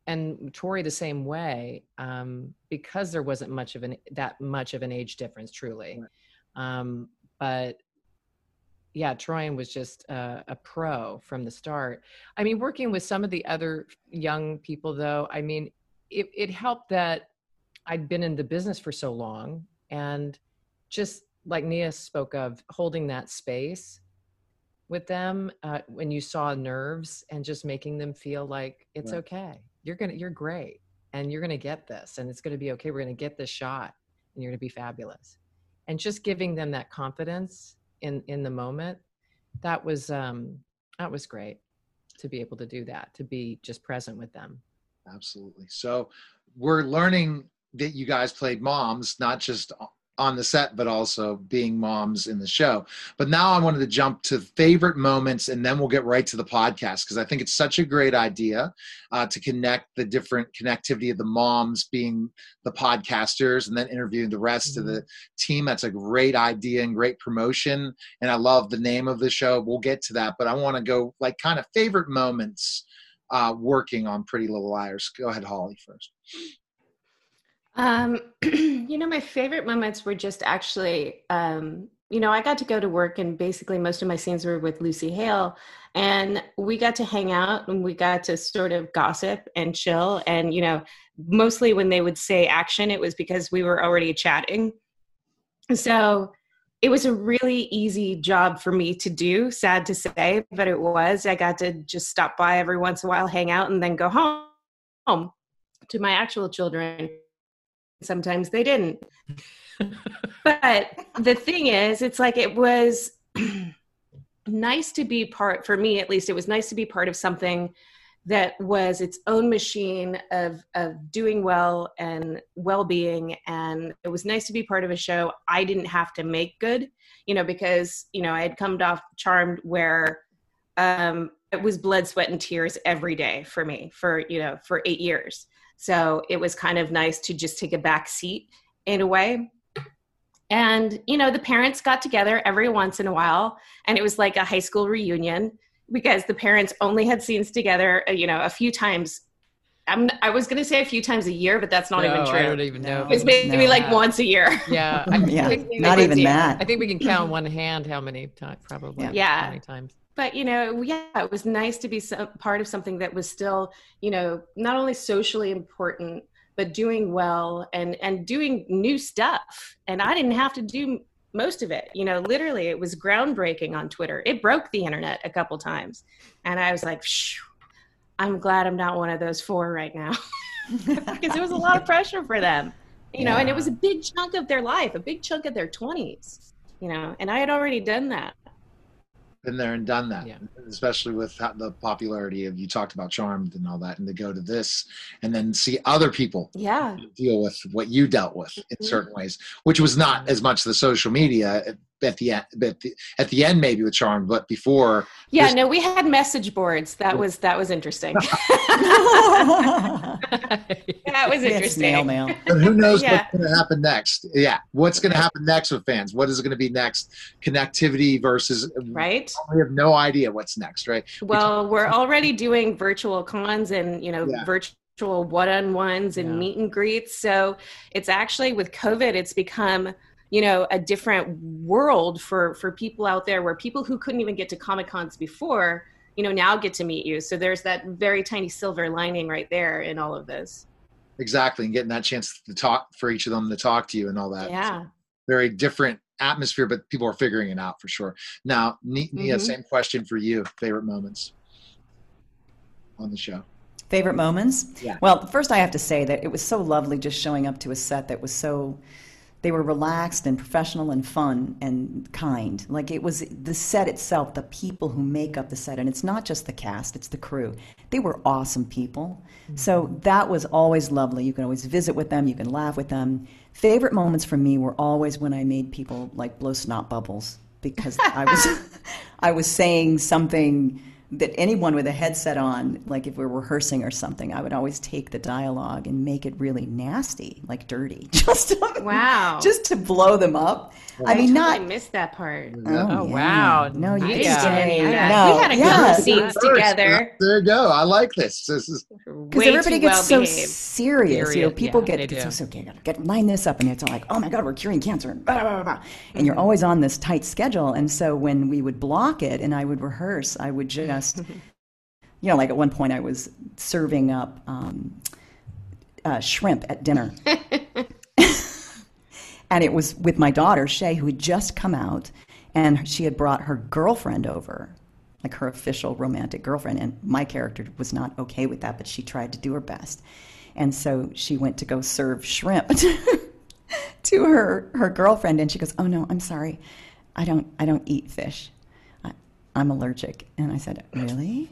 and 0.06 0.52
Torrey 0.52 0.82
the 0.82 0.90
same 0.90 1.24
way 1.24 1.84
um, 1.98 2.52
because 2.68 3.12
there 3.12 3.22
wasn't 3.22 3.50
much 3.50 3.76
of 3.76 3.82
an 3.82 3.96
that 4.12 4.40
much 4.40 4.74
of 4.74 4.82
an 4.82 4.92
age 4.92 5.16
difference, 5.16 5.50
truly. 5.50 6.02
Um, 6.56 7.08
but 7.38 7.78
yeah, 8.92 9.14
Troian 9.14 9.56
was 9.56 9.72
just 9.72 10.04
a, 10.08 10.44
a 10.48 10.56
pro 10.56 11.20
from 11.24 11.44
the 11.44 11.50
start. 11.50 12.02
I 12.36 12.42
mean, 12.42 12.58
working 12.58 12.90
with 12.90 13.02
some 13.02 13.22
of 13.22 13.30
the 13.30 13.44
other 13.46 13.86
young 14.10 14.58
people, 14.58 14.94
though, 14.94 15.28
I 15.30 15.40
mean, 15.40 15.70
it, 16.10 16.28
it 16.36 16.50
helped 16.50 16.88
that 16.88 17.30
I'd 17.86 18.08
been 18.08 18.22
in 18.22 18.34
the 18.34 18.44
business 18.44 18.78
for 18.78 18.90
so 18.90 19.12
long 19.12 19.64
and 19.90 20.38
just 20.88 21.22
like 21.46 21.64
Nia 21.64 21.92
spoke 21.92 22.34
of, 22.34 22.62
holding 22.70 23.06
that 23.06 23.30
space 23.30 24.00
with 24.90 25.06
them 25.06 25.52
uh, 25.62 25.78
when 25.86 26.10
you 26.10 26.20
saw 26.20 26.52
nerves 26.52 27.24
and 27.30 27.44
just 27.44 27.64
making 27.64 27.96
them 27.96 28.12
feel 28.12 28.44
like 28.44 28.88
it's 28.94 29.12
Right. 29.12 29.18
okay. 29.18 29.60
You're 29.84 29.96
gonna, 29.96 30.14
you're 30.14 30.30
great, 30.30 30.80
and 31.12 31.32
you're 31.32 31.40
gonna 31.40 31.56
get 31.56 31.86
this, 31.86 32.18
and 32.18 32.28
it's 32.28 32.40
gonna 32.40 32.58
be 32.58 32.72
okay. 32.72 32.90
We're 32.90 33.00
gonna 33.00 33.14
get 33.14 33.38
this 33.38 33.48
shot, 33.48 33.94
and 34.34 34.42
you're 34.42 34.50
gonna 34.50 34.58
be 34.58 34.68
fabulous. 34.68 35.38
And 35.86 35.98
just 35.98 36.22
giving 36.24 36.54
them 36.54 36.70
that 36.72 36.90
confidence 36.90 37.76
in 38.02 38.22
in 38.26 38.42
the 38.42 38.50
moment, 38.50 38.98
that 39.62 39.82
was 39.82 40.10
um, 40.10 40.58
that 40.98 41.10
was 41.10 41.24
great 41.24 41.60
to 42.18 42.28
be 42.28 42.40
able 42.40 42.56
to 42.58 42.66
do 42.66 42.84
that, 42.84 43.14
to 43.14 43.24
be 43.24 43.60
just 43.62 43.82
present 43.82 44.18
with 44.18 44.32
them. 44.32 44.60
Absolutely. 45.12 45.66
So 45.68 46.10
we're 46.56 46.82
learning 46.82 47.44
that 47.74 47.94
you 47.94 48.04
guys 48.06 48.32
played 48.32 48.60
moms, 48.60 49.18
not 49.20 49.38
just 49.38 49.72
on 50.18 50.36
the 50.36 50.44
set, 50.44 50.76
but 50.76 50.86
also 50.86 51.36
being 51.48 51.78
moms 51.78 52.26
in 52.26 52.38
the 52.38 52.46
show. 52.46 52.84
But 53.16 53.30
now 53.30 53.52
I 53.52 53.58
wanted 53.58 53.78
to 53.78 53.86
jump 53.86 54.22
to 54.24 54.40
favorite 54.40 54.96
moments 54.96 55.48
and 55.48 55.64
then 55.64 55.78
we'll 55.78 55.88
get 55.88 56.04
right 56.04 56.26
to 56.26 56.36
the 56.36 56.44
podcast 56.44 57.04
because 57.04 57.16
I 57.16 57.24
think 57.24 57.40
it's 57.40 57.54
such 57.54 57.78
a 57.78 57.84
great 57.84 58.14
idea 58.14 58.72
uh, 59.12 59.26
to 59.26 59.40
connect 59.40 59.86
the 59.96 60.04
different 60.04 60.48
connectivity 60.52 61.10
of 61.10 61.16
the 61.16 61.24
moms 61.24 61.88
being 61.90 62.28
the 62.64 62.72
podcasters 62.72 63.68
and 63.68 63.76
then 63.76 63.88
interviewing 63.88 64.28
the 64.30 64.38
rest 64.38 64.76
of 64.76 64.84
the 64.84 65.02
team. 65.38 65.64
That's 65.64 65.84
a 65.84 65.90
great 65.90 66.36
idea 66.36 66.82
and 66.82 66.94
great 66.94 67.18
promotion. 67.18 67.94
And 68.20 68.30
I 68.30 68.34
love 68.34 68.68
the 68.68 68.78
name 68.78 69.08
of 69.08 69.20
the 69.20 69.30
show. 69.30 69.60
We'll 69.60 69.78
get 69.78 70.02
to 70.02 70.12
that. 70.14 70.34
But 70.38 70.48
I 70.48 70.54
want 70.54 70.76
to 70.76 70.82
go 70.82 71.14
like 71.18 71.38
kind 71.38 71.58
of 71.58 71.64
favorite 71.72 72.08
moments 72.08 72.84
uh, 73.30 73.54
working 73.58 74.06
on 74.06 74.24
Pretty 74.24 74.48
Little 74.48 74.70
Liars. 74.70 75.10
Go 75.16 75.28
ahead, 75.28 75.44
Holly, 75.44 75.78
first. 75.86 76.10
Um, 77.74 78.18
you 78.42 78.98
know, 78.98 79.06
my 79.06 79.20
favorite 79.20 79.66
moments 79.66 80.04
were 80.04 80.14
just 80.14 80.42
actually, 80.44 81.22
um, 81.30 81.88
you 82.08 82.18
know, 82.18 82.30
I 82.30 82.42
got 82.42 82.58
to 82.58 82.64
go 82.64 82.80
to 82.80 82.88
work 82.88 83.18
and 83.18 83.38
basically 83.38 83.78
most 83.78 84.02
of 84.02 84.08
my 84.08 84.16
scenes 84.16 84.44
were 84.44 84.58
with 84.58 84.80
Lucy 84.80 85.10
Hale 85.10 85.56
and 85.94 86.42
we 86.58 86.76
got 86.76 86.96
to 86.96 87.04
hang 87.04 87.30
out 87.30 87.68
and 87.68 87.84
we 87.84 87.94
got 87.94 88.24
to 88.24 88.36
sort 88.36 88.72
of 88.72 88.92
gossip 88.92 89.48
and 89.54 89.74
chill. 89.74 90.22
And, 90.26 90.52
you 90.52 90.60
know, 90.60 90.82
mostly 91.28 91.72
when 91.72 91.88
they 91.88 92.00
would 92.00 92.18
say 92.18 92.46
action, 92.46 92.90
it 92.90 93.00
was 93.00 93.14
because 93.14 93.52
we 93.52 93.62
were 93.62 93.82
already 93.82 94.12
chatting. 94.12 94.72
So 95.72 96.32
it 96.82 96.88
was 96.88 97.06
a 97.06 97.12
really 97.12 97.62
easy 97.70 98.16
job 98.16 98.60
for 98.60 98.72
me 98.72 98.94
to 98.96 99.10
do, 99.10 99.50
sad 99.52 99.86
to 99.86 99.94
say, 99.94 100.44
but 100.50 100.66
it 100.66 100.80
was. 100.80 101.26
I 101.26 101.36
got 101.36 101.58
to 101.58 101.74
just 101.74 102.08
stop 102.08 102.36
by 102.36 102.58
every 102.58 102.78
once 102.78 103.04
in 103.04 103.08
a 103.08 103.10
while, 103.10 103.28
hang 103.28 103.50
out, 103.52 103.70
and 103.70 103.80
then 103.80 103.94
go 103.94 104.08
home, 104.08 104.46
home 105.06 105.30
to 105.88 105.98
my 106.00 106.12
actual 106.12 106.48
children 106.48 107.08
sometimes 108.02 108.50
they 108.50 108.62
didn't. 108.62 109.02
But 110.44 111.06
the 111.18 111.34
thing 111.34 111.68
is 111.68 112.02
it's 112.02 112.18
like 112.18 112.36
it 112.36 112.54
was 112.54 113.12
nice 114.46 114.92
to 114.92 115.04
be 115.04 115.24
part 115.24 115.64
for 115.64 115.76
me 115.76 116.00
at 116.00 116.10
least 116.10 116.28
it 116.28 116.34
was 116.34 116.48
nice 116.48 116.68
to 116.68 116.74
be 116.74 116.84
part 116.84 117.08
of 117.08 117.16
something 117.16 117.74
that 118.26 118.60
was 118.60 119.00
its 119.00 119.18
own 119.26 119.48
machine 119.48 120.20
of 120.30 120.62
of 120.74 121.10
doing 121.10 121.42
well 121.42 121.92
and 121.98 122.42
well-being. 122.54 123.36
And 123.46 123.94
it 124.04 124.08
was 124.08 124.24
nice 124.26 124.46
to 124.48 124.52
be 124.52 124.62
part 124.62 124.84
of 124.84 124.90
a 124.90 124.96
show 124.96 125.32
i 125.48 125.64
didn't 125.64 125.86
have 125.86 126.12
to 126.14 126.24
make 126.24 126.58
good 126.58 126.90
you 127.26 127.34
know 127.34 127.44
because 127.44 128.06
you 128.12 128.22
know 128.22 128.34
i 128.34 128.42
had 128.42 128.56
come 128.56 128.80
off 128.82 129.00
charmed 129.16 129.60
where 129.62 130.20
um 130.76 131.30
it 131.52 131.62
was 131.62 131.78
blood 131.78 132.06
sweat 132.06 132.28
and 132.28 132.40
tears 132.40 132.78
every 132.84 133.14
day 133.14 133.44
for 133.44 133.64
me 133.64 133.90
for 133.94 134.24
you 134.28 134.38
know 134.38 134.56
for 134.64 134.82
eight 134.84 135.00
years 135.00 135.46
so 135.82 136.20
it 136.28 136.36
was 136.38 136.54
kind 136.54 136.76
of 136.76 136.90
nice 136.92 137.18
to 137.20 137.32
just 137.32 137.58
take 137.58 137.72
a 137.72 137.78
back 137.78 138.06
seat 138.06 138.50
in 138.84 139.00
a 139.00 139.06
way. 139.06 139.50
And, 140.50 141.00
you 141.06 141.16
know, 141.16 141.30
the 141.30 141.38
parents 141.38 141.80
got 141.80 142.02
together 142.02 142.42
every 142.44 142.68
once 142.68 143.00
in 143.00 143.06
a 143.06 143.12
while, 143.12 143.56
and 143.86 143.96
it 143.96 144.02
was 144.02 144.18
like 144.18 144.36
a 144.36 144.44
high 144.44 144.58
school 144.58 144.88
reunion 144.90 145.52
because 145.90 146.26
the 146.26 146.34
parents 146.34 146.74
only 146.82 147.06
had 147.06 147.22
scenes 147.22 147.50
together, 147.50 148.04
uh, 148.06 148.12
you 148.12 148.26
know, 148.26 148.42
a 148.42 148.50
few 148.50 148.70
times. 148.70 149.22
I'm, 149.88 150.10
I 150.20 150.28
was 150.28 150.46
going 150.46 150.58
to 150.58 150.64
say 150.64 150.82
a 150.82 150.84
few 150.84 151.00
times 151.00 151.26
a 151.26 151.32
year, 151.32 151.58
but 151.60 151.70
that's 151.70 151.90
not 151.90 152.02
No, 152.02 152.12
even 152.12 152.26
true. 152.26 152.38
I 152.40 152.42
don't 152.42 152.60
even 152.60 152.82
know. 152.82 153.08
It's 153.10 153.24
maybe 153.24 153.56
No. 153.56 153.64
like 153.64 153.90
once 153.90 154.18
a 154.18 154.24
year. 154.24 154.60
Yeah, 154.68 155.04
I, 155.08 155.16
yeah, 155.26 155.48
think, 155.48 155.68
not 155.80 155.98
I 155.98 156.02
even 156.02 156.16
think- 156.16 156.26
that. 156.28 156.58
I 156.60 156.64
think 156.66 156.78
we 156.78 156.88
can 156.88 156.98
count 156.98 157.22
on 157.24 157.30
one 157.30 157.46
hand 157.46 157.86
how 157.86 158.02
many 158.02 158.26
times, 158.26 158.58
probably. 158.68 159.04
Yeah. 159.04 159.12
Yeah. 159.14 159.40
How 159.44 159.48
many 159.48 159.60
times? 159.60 159.94
But 160.20 160.34
you 160.34 160.44
know 160.44 160.82
yeah 160.82 161.04
it 161.16 161.30
was 161.30 161.46
nice 161.46 161.78
to 161.78 161.88
be 161.88 161.98
some, 161.98 162.28
part 162.38 162.60
of 162.60 162.68
something 162.68 162.98
that 162.98 163.12
was 163.14 163.26
still 163.28 163.72
you 164.02 164.10
know 164.10 164.42
not 164.54 164.76
only 164.76 164.92
socially 164.92 165.50
important 165.50 166.22
but 166.60 166.74
doing 166.74 167.10
well 167.10 167.66
and 167.72 167.96
and 168.02 168.26
doing 168.26 168.66
new 168.68 168.98
stuff. 168.98 169.76
And 169.86 170.02
I 170.02 170.12
didn't 170.12 170.32
have 170.32 170.52
to 170.52 170.60
do 170.60 171.00
most 171.32 171.62
of 171.62 171.70
it. 171.70 171.88
You 171.94 172.04
know, 172.04 172.18
literally, 172.18 172.66
it 172.66 172.78
was 172.78 172.94
groundbreaking 172.94 173.74
on 173.74 173.88
Twitter. 173.88 174.22
It 174.26 174.42
broke 174.42 174.70
the 174.70 174.84
internet 174.84 175.20
a 175.24 175.30
couple 175.30 175.56
times, 175.56 176.04
and 176.44 176.60
I 176.60 176.70
was 176.70 176.84
like, 176.84 177.02
I'm 178.18 178.38
glad 178.38 178.66
I'm 178.66 178.76
not 178.76 178.98
one 178.98 179.08
of 179.08 179.20
those 179.20 179.40
four 179.40 179.72
right 179.72 179.94
now 179.94 180.12
because 180.86 181.34
it 181.34 181.40
was 181.40 181.50
a 181.50 181.56
lot 181.56 181.80
of 181.80 181.86
pressure 181.86 182.22
for 182.22 182.42
them. 182.42 182.74
You 183.14 183.24
know, 183.24 183.38
and 183.38 183.48
it 183.48 183.54
was 183.54 183.66
a 183.66 183.72
big 183.72 184.02
chunk 184.02 184.34
of 184.34 184.46
their 184.46 184.60
life, 184.60 184.94
a 184.94 185.00
big 185.00 185.22
chunk 185.22 185.46
of 185.46 185.54
their 185.54 185.66
20s. 185.66 186.52
You 186.80 186.88
know, 186.88 187.16
and 187.20 187.30
I 187.30 187.38
had 187.38 187.48
already 187.48 187.80
done 187.80 188.10
that 188.10 188.34
been 189.42 189.56
there 189.56 189.74
and 189.74 189.86
done 189.86 190.08
that, 190.10 190.26
Yeah. 190.26 190.38
especially 190.68 191.14
with 191.14 191.36
how- 191.38 191.52
the 191.52 191.72
popularity 191.72 192.46
of 192.46 192.58
you 192.58 192.66
talked 192.66 192.92
about 192.94 193.10
Charmed 193.10 193.54
and 193.54 193.66
all 193.66 193.78
that, 193.78 193.98
and 193.98 194.06
to 194.06 194.12
go 194.12 194.32
to 194.32 194.40
this 194.40 194.84
and 195.22 195.34
then 195.34 195.54
see 195.54 195.78
other 195.84 196.10
people 196.10 196.50
Yeah. 196.54 196.96
deal 197.16 197.42
with 197.42 197.58
what 197.72 197.88
you 197.88 198.06
dealt 198.06 198.36
with 198.36 198.56
in 198.70 198.76
Mhm. 198.76 198.84
certain 198.88 199.14
ways, 199.14 199.38
which 199.64 199.80
was 199.80 199.96
not 199.96 200.28
as 200.28 200.42
much 200.42 200.62
the 200.64 200.74
social 200.74 201.10
media 201.10 201.76
at, 202.02 202.08
at 202.10 202.16
the 202.18 202.32
end, 202.32 202.44
but 202.56 202.80
the, 202.80 202.94
at 203.18 203.28
the 203.28 203.44
end 203.44 203.60
maybe 203.60 203.82
with 203.82 203.92
Charmed, 203.94 204.28
but 204.28 204.46
before. 204.48 205.06
Yeah, 205.30 205.46
This- 205.46 205.54
no, 205.54 205.68
we 205.68 205.80
had 205.80 206.06
message 206.06 206.54
boards. 206.54 206.94
That 206.96 207.18
was 207.18 207.38
that 207.38 207.56
was 207.58 207.70
interesting. 207.70 208.14
that 211.06 211.26
was 211.28 211.42
interesting. 211.42 211.68
snail 211.70 212.04
mail. 212.04 212.30
But 212.46 212.58
who 212.60 212.74
knows 212.74 213.02
Yeah. 213.02 213.12
what's 213.22 213.32
going 213.36 213.48
to 213.50 213.56
happen 213.56 213.80
next? 213.80 214.26
Yeah, 214.34 214.58
what's 214.72 214.98
going 215.00 215.12
to 215.12 215.18
happen 215.18 215.44
next 215.44 215.70
with 215.70 215.84
fans? 215.86 216.14
What 216.14 216.28
is 216.28 216.40
going 216.40 216.50
to 216.50 216.56
be 216.56 216.68
next? 216.70 217.10
Connectivity 217.42 218.20
versus. 218.20 218.70
Right? 218.90 219.32
We 219.54 219.60
have 219.60 219.70
no 219.70 219.92
idea 219.94 220.30
what's 220.30 220.58
next, 220.58 220.88
right? 220.88 221.04
Well, 221.22 221.68
we're 221.68 221.86
already 221.88 222.32
doing 222.32 222.76
virtual 222.76 223.22
cons 223.22 223.70
and 223.70 224.04
you 224.04 224.12
know 224.12 224.26
Yeah. 224.28 224.44
virtual 224.44 225.24
one-on-ones 225.24 226.16
and 226.18 226.28
Yeah. 226.30 226.34
meet 226.36 226.56
and 226.58 226.70
greets. 226.70 227.18
So 227.18 227.56
it's 227.92 228.08
actually 228.08 228.52
with 228.52 228.70
COVID, 228.72 229.14
it's 229.14 229.32
become 229.32 229.94
you 230.30 230.40
know 230.40 230.66
a 230.70 230.78
different 230.78 231.38
world 231.42 232.20
for 232.20 232.54
for 232.54 232.72
people 232.72 233.04
out 233.06 233.26
there 233.26 233.42
where 233.42 233.56
people 233.56 233.84
who 233.84 233.98
couldn't 233.98 234.20
even 234.20 234.34
get 234.34 234.48
to 234.48 234.56
comic 234.56 234.86
cons 234.86 235.16
before 235.16 235.84
you 236.16 236.22
know 236.24 236.32
now 236.32 236.56
get 236.56 236.72
to 236.72 236.84
meet 236.84 237.04
you 237.04 237.20
so 237.20 237.36
there's 237.36 237.62
that 237.62 237.84
very 237.86 238.22
tiny 238.22 238.48
silver 238.48 238.88
lining 238.88 239.26
right 239.28 239.48
there 239.50 239.82
in 239.82 239.98
all 239.98 240.14
of 240.14 240.26
this 240.26 240.66
Exactly, 241.18 241.66
and 241.66 241.74
getting 241.74 241.90
that 241.90 242.02
chance 242.02 242.40
to 242.46 242.54
talk 242.54 242.88
for 242.96 243.10
each 243.10 243.26
of 243.26 243.32
them 243.32 243.50
to 243.50 243.56
talk 243.56 243.86
to 243.88 243.98
you 243.98 244.08
and 244.08 244.18
all 244.18 244.30
that. 244.30 244.50
yeah 244.50 244.84
very 245.28 245.50
different 245.50 245.98
atmosphere, 246.18 246.66
but 246.66 246.88
people 246.88 247.06
are 247.06 247.12
figuring 247.12 247.50
it 247.50 247.58
out 247.58 247.80
for 247.80 247.88
sure. 247.88 248.16
Now, 248.44 248.78
Ni- 248.82 249.10
Nia, 249.12 249.36
Mhm. 249.36 249.40
same 249.40 249.62
question 249.62 250.04
for 250.04 250.16
you. 250.16 250.44
Favorite 250.58 250.82
moments 250.84 251.32
on 252.98 253.10
the 253.10 253.16
show? 253.16 253.44
Favorite 253.90 254.14
moments? 254.16 254.66
Yeah. 254.82 254.98
Well, 255.00 255.26
first 255.26 255.52
I 255.52 255.58
have 255.58 255.70
to 255.72 255.78
say 255.78 256.04
that 256.04 256.24
it 256.24 256.28
was 256.28 256.42
so 256.42 256.60
lovely 256.60 256.98
just 256.98 257.20
showing 257.20 257.46
up 257.46 257.58
to 257.60 257.70
a 257.70 257.76
set 257.76 258.08
that 258.08 258.20
was 258.20 258.32
so 258.32 258.78
they 259.42 259.52
were 259.52 259.62
relaxed 259.62 260.26
and 260.26 260.36
professional 260.36 260.90
and 260.90 261.06
fun 261.06 261.56
and 261.60 262.10
kind. 262.12 262.64
Like 262.68 262.90
it 262.90 263.02
was 263.02 263.20
the 263.20 263.54
set 263.54 263.88
itself, 263.88 264.34
the 264.34 264.42
people 264.42 264.88
who 264.90 265.02
make 265.02 265.38
up 265.38 265.48
the 265.48 265.56
set, 265.56 265.78
and 265.78 265.88
it's 265.88 266.04
not 266.04 266.24
just 266.24 266.46
the 266.46 266.52
cast, 266.52 266.94
it's 266.94 267.08
the 267.08 267.16
crew. 267.16 267.54
They 267.88 268.00
were 268.00 268.20
awesome 268.24 268.66
people. 268.66 269.22
Mm-hmm. 269.44 269.56
So 269.56 269.98
that 270.02 270.28
was 270.28 270.44
always 270.46 270.90
lovely. 270.90 271.24
You 271.24 271.32
can 271.32 271.44
always 271.44 271.64
visit 271.64 271.94
with 271.94 272.10
them, 272.10 272.26
you 272.26 272.34
can 272.34 272.50
laugh 272.50 272.76
with 272.76 272.88
them. 272.88 273.26
Favorite 273.52 273.92
moments 273.92 274.24
for 274.24 274.36
me 274.36 274.58
were 274.58 274.74
always 274.74 275.18
when 275.18 275.32
I 275.32 275.44
made 275.44 275.72
people 275.72 276.10
like 276.14 276.38
blow 276.38 276.52
snot 276.52 276.90
bubbles 276.90 277.38
because 277.62 277.98
I 277.98 278.24
was 278.24 278.70
I 279.20 279.32
was 279.32 279.46
saying 279.46 279.98
something 279.98 280.82
that 281.12 281.32
anyone 281.36 281.74
with 281.74 281.86
a 281.86 281.92
headset 281.92 282.36
on, 282.36 282.82
like 282.86 283.06
if 283.06 283.16
we're 283.16 283.26
rehearsing 283.26 283.82
or 283.82 283.90
something, 283.90 284.32
I 284.32 284.42
would 284.42 284.52
always 284.52 284.78
take 284.78 285.10
the 285.10 285.18
dialogue 285.18 285.86
and 285.86 286.04
make 286.04 286.24
it 286.24 286.34
really 286.38 286.66
nasty, 286.66 287.42
like 287.48 287.66
dirty, 287.66 288.08
just 288.12 288.48
to, 288.50 288.80
Wow. 288.82 289.40
just 289.42 289.64
to 289.66 289.76
blow 289.76 290.16
them 290.16 290.36
up. 290.36 290.72
I 291.06 291.14
mean, 291.14 291.32
not 291.32 291.54
I 291.54 291.58
not. 291.58 291.68
missed 291.68 291.92
that 291.92 292.12
part 292.12 292.54
Oh, 292.66 293.06
yeah. 293.06 293.14
wow. 293.14 293.68
No, 293.74 293.94
you 293.96 294.04
I 294.04 294.08
didn't 294.08 294.22
didn't 294.22 294.38
stay. 294.40 294.50
get 294.50 294.58
any 294.58 294.80
of 294.80 294.90
that. 294.92 295.08
No, 295.08 295.34
we 295.36 295.42
had 295.42 295.50
a 295.52 295.56
yeah. 295.56 295.76
couple 295.76 295.94
scenes 295.94 296.34
together 296.36 297.12
There 297.20 297.38
you 297.38 297.44
go. 297.44 297.68
I 297.70 297.82
like 297.82 298.12
this. 298.14 298.46
This 298.46 298.68
is 298.68 298.84
Because 299.30 299.46
everybody 299.46 299.78
gets 299.78 299.94
well 299.96 300.02
so 300.02 300.20
behaved. 300.20 300.48
serious. 300.48 301.34
You 301.34 301.42
know, 301.42 301.50
people 301.50 301.80
Yeah, 301.82 301.86
get, 301.86 301.96
they 301.98 302.06
get 302.06 302.22
so, 302.22 302.30
so 302.30 302.44
okay, 302.44 302.68
get 302.84 303.04
line 303.04 303.26
this 303.26 303.46
up, 303.46 303.60
and 303.60 303.68
it's 303.70 303.82
all 303.82 303.90
like, 303.92 304.04
oh 304.10 304.18
my 304.20 304.28
god, 304.28 304.44
we're 304.44 304.52
curing 304.54 304.80
cancer, 304.80 305.10
and 305.10 305.24
blah, 305.24 305.40
blah, 305.40 305.62
blah, 305.62 305.62
blah. 305.64 305.82
and 306.14 306.26
you're 306.26 306.38
always 306.38 306.62
on 306.62 306.80
this 306.80 306.98
tight 306.98 307.24
schedule. 307.24 307.72
And 307.72 307.90
so 307.90 308.16
when 308.16 308.48
we 308.48 308.62
would 308.62 308.78
block 308.80 309.22
it, 309.22 309.40
and 309.40 309.54
I 309.54 309.64
would 309.64 309.80
rehearse, 309.80 310.36
I 310.40 310.50
would 310.50 310.68
just, 310.80 311.18
you 311.18 312.28
know, 312.28 312.36
like 312.36 312.50
at 312.50 312.56
one 312.56 312.70
point 312.70 312.92
I 312.92 313.00
was 313.00 313.30
serving 313.56 314.10
up 314.10 314.40
um, 314.46 315.00
uh, 316.04 316.20
shrimp 316.20 316.64
at 316.68 316.84
dinner, 316.84 317.14
and 319.50 319.64
it 319.64 319.72
was 319.72 319.94
with 319.96 320.18
my 320.18 320.30
daughter 320.30 320.66
Shay, 320.66 320.94
who 320.94 321.06
had 321.06 321.18
just 321.18 321.56
come 321.56 321.74
out, 321.74 322.10
and 322.54 322.88
she 322.88 323.04
had 323.04 323.16
brought 323.16 323.42
her 323.42 323.56
girlfriend 323.56 324.26
over, 324.26 324.74
like 325.22 325.34
her 325.34 325.48
official 325.48 325.94
romantic 325.96 326.42
girlfriend. 326.42 326.80
And 326.80 326.98
my 327.02 327.24
character 327.24 327.66
was 327.78 327.92
not 327.92 328.18
okay 328.18 328.46
with 328.46 328.60
that, 328.62 328.78
but 328.78 328.86
she 328.86 329.02
tried 329.02 329.32
to 329.32 329.38
do 329.38 329.52
her 329.52 329.60
best, 329.60 330.02
and 330.56 330.74
so 330.74 331.10
she 331.14 331.36
went 331.36 331.58
to 331.58 331.64
go 331.64 331.80
serve 331.80 332.24
shrimp 332.24 332.68
to 334.04 334.24
her 334.24 334.70
her 334.74 334.90
girlfriend, 334.90 335.40
and 335.40 335.50
she 335.50 335.58
goes, 335.58 335.74
"Oh 335.78 335.86
no, 335.86 336.06
I'm 336.08 336.20
sorry, 336.20 336.60
I 337.16 337.24
don't 337.24 337.46
I 337.58 337.66
don't 337.66 337.82
eat 337.86 338.10
fish, 338.10 338.50
I, 339.04 339.12
I'm 339.54 339.70
allergic." 339.70 340.26
And 340.38 340.52
I 340.52 340.56
said, 340.56 340.84
"Really?" 340.94 341.50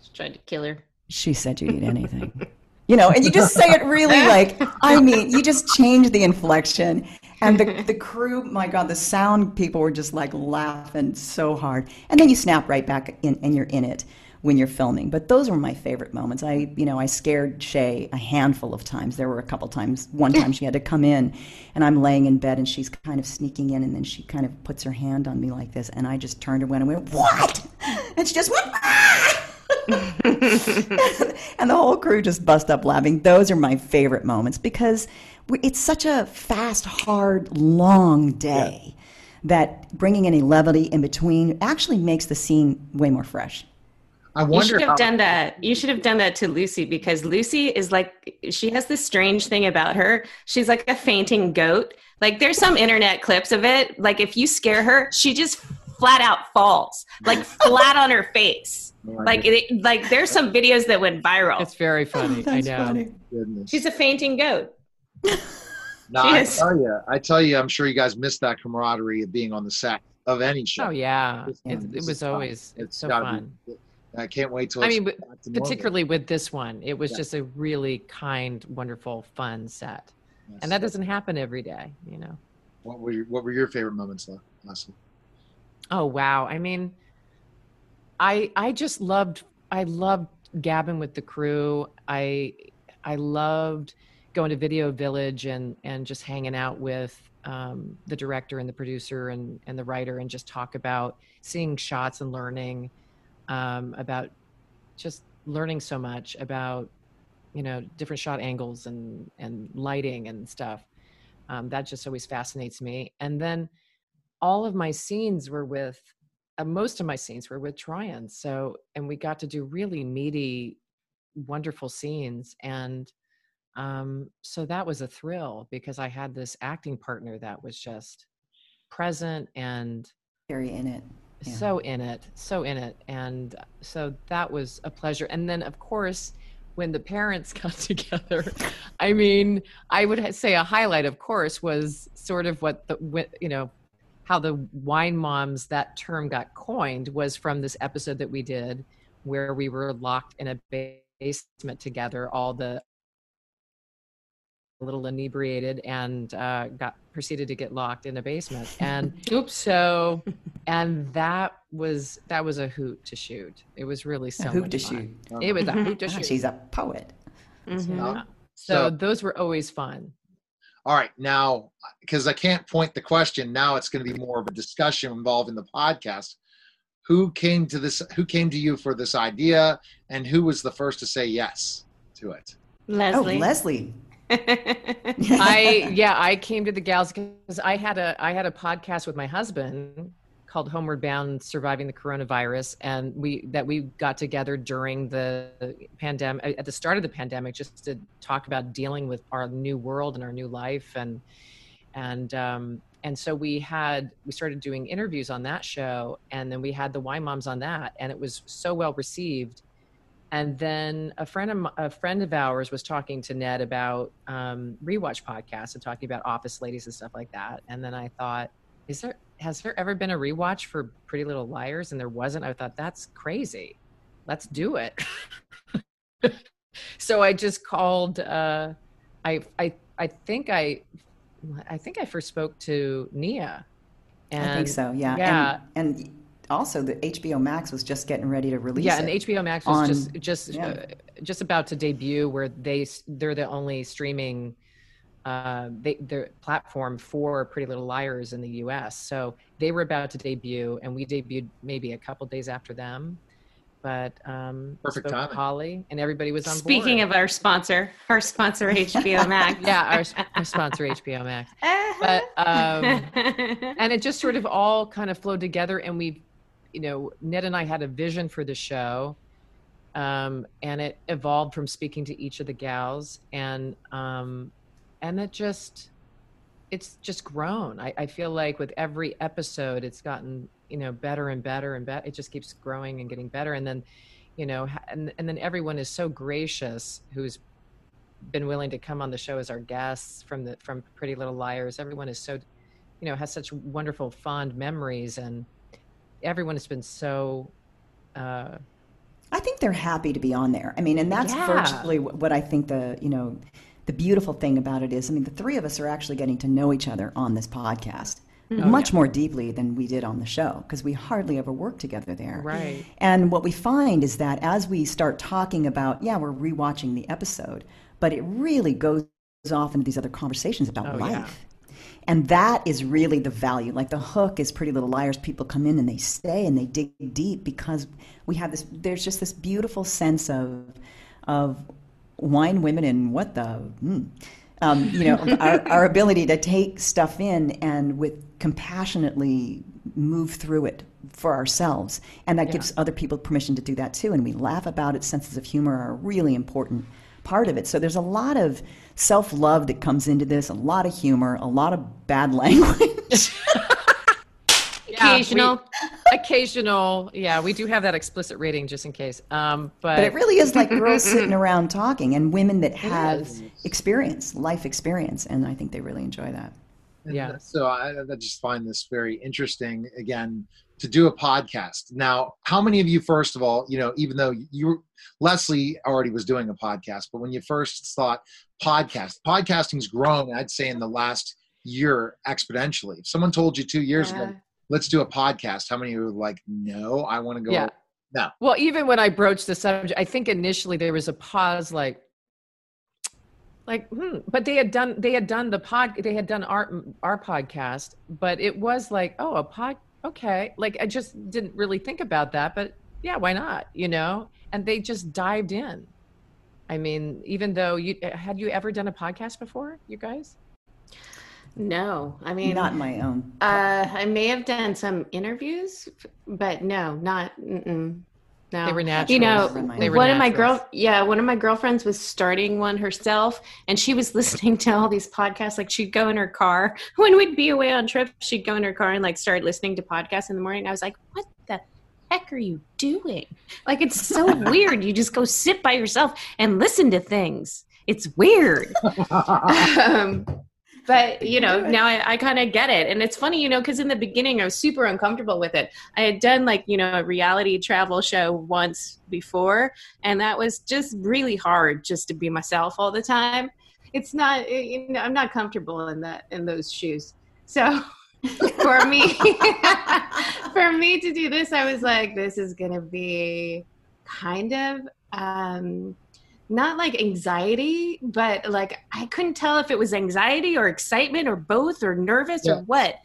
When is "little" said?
154.84-155.06, 221.24-221.46, 247.66-247.86, 291.14-291.34, 324.72-324.88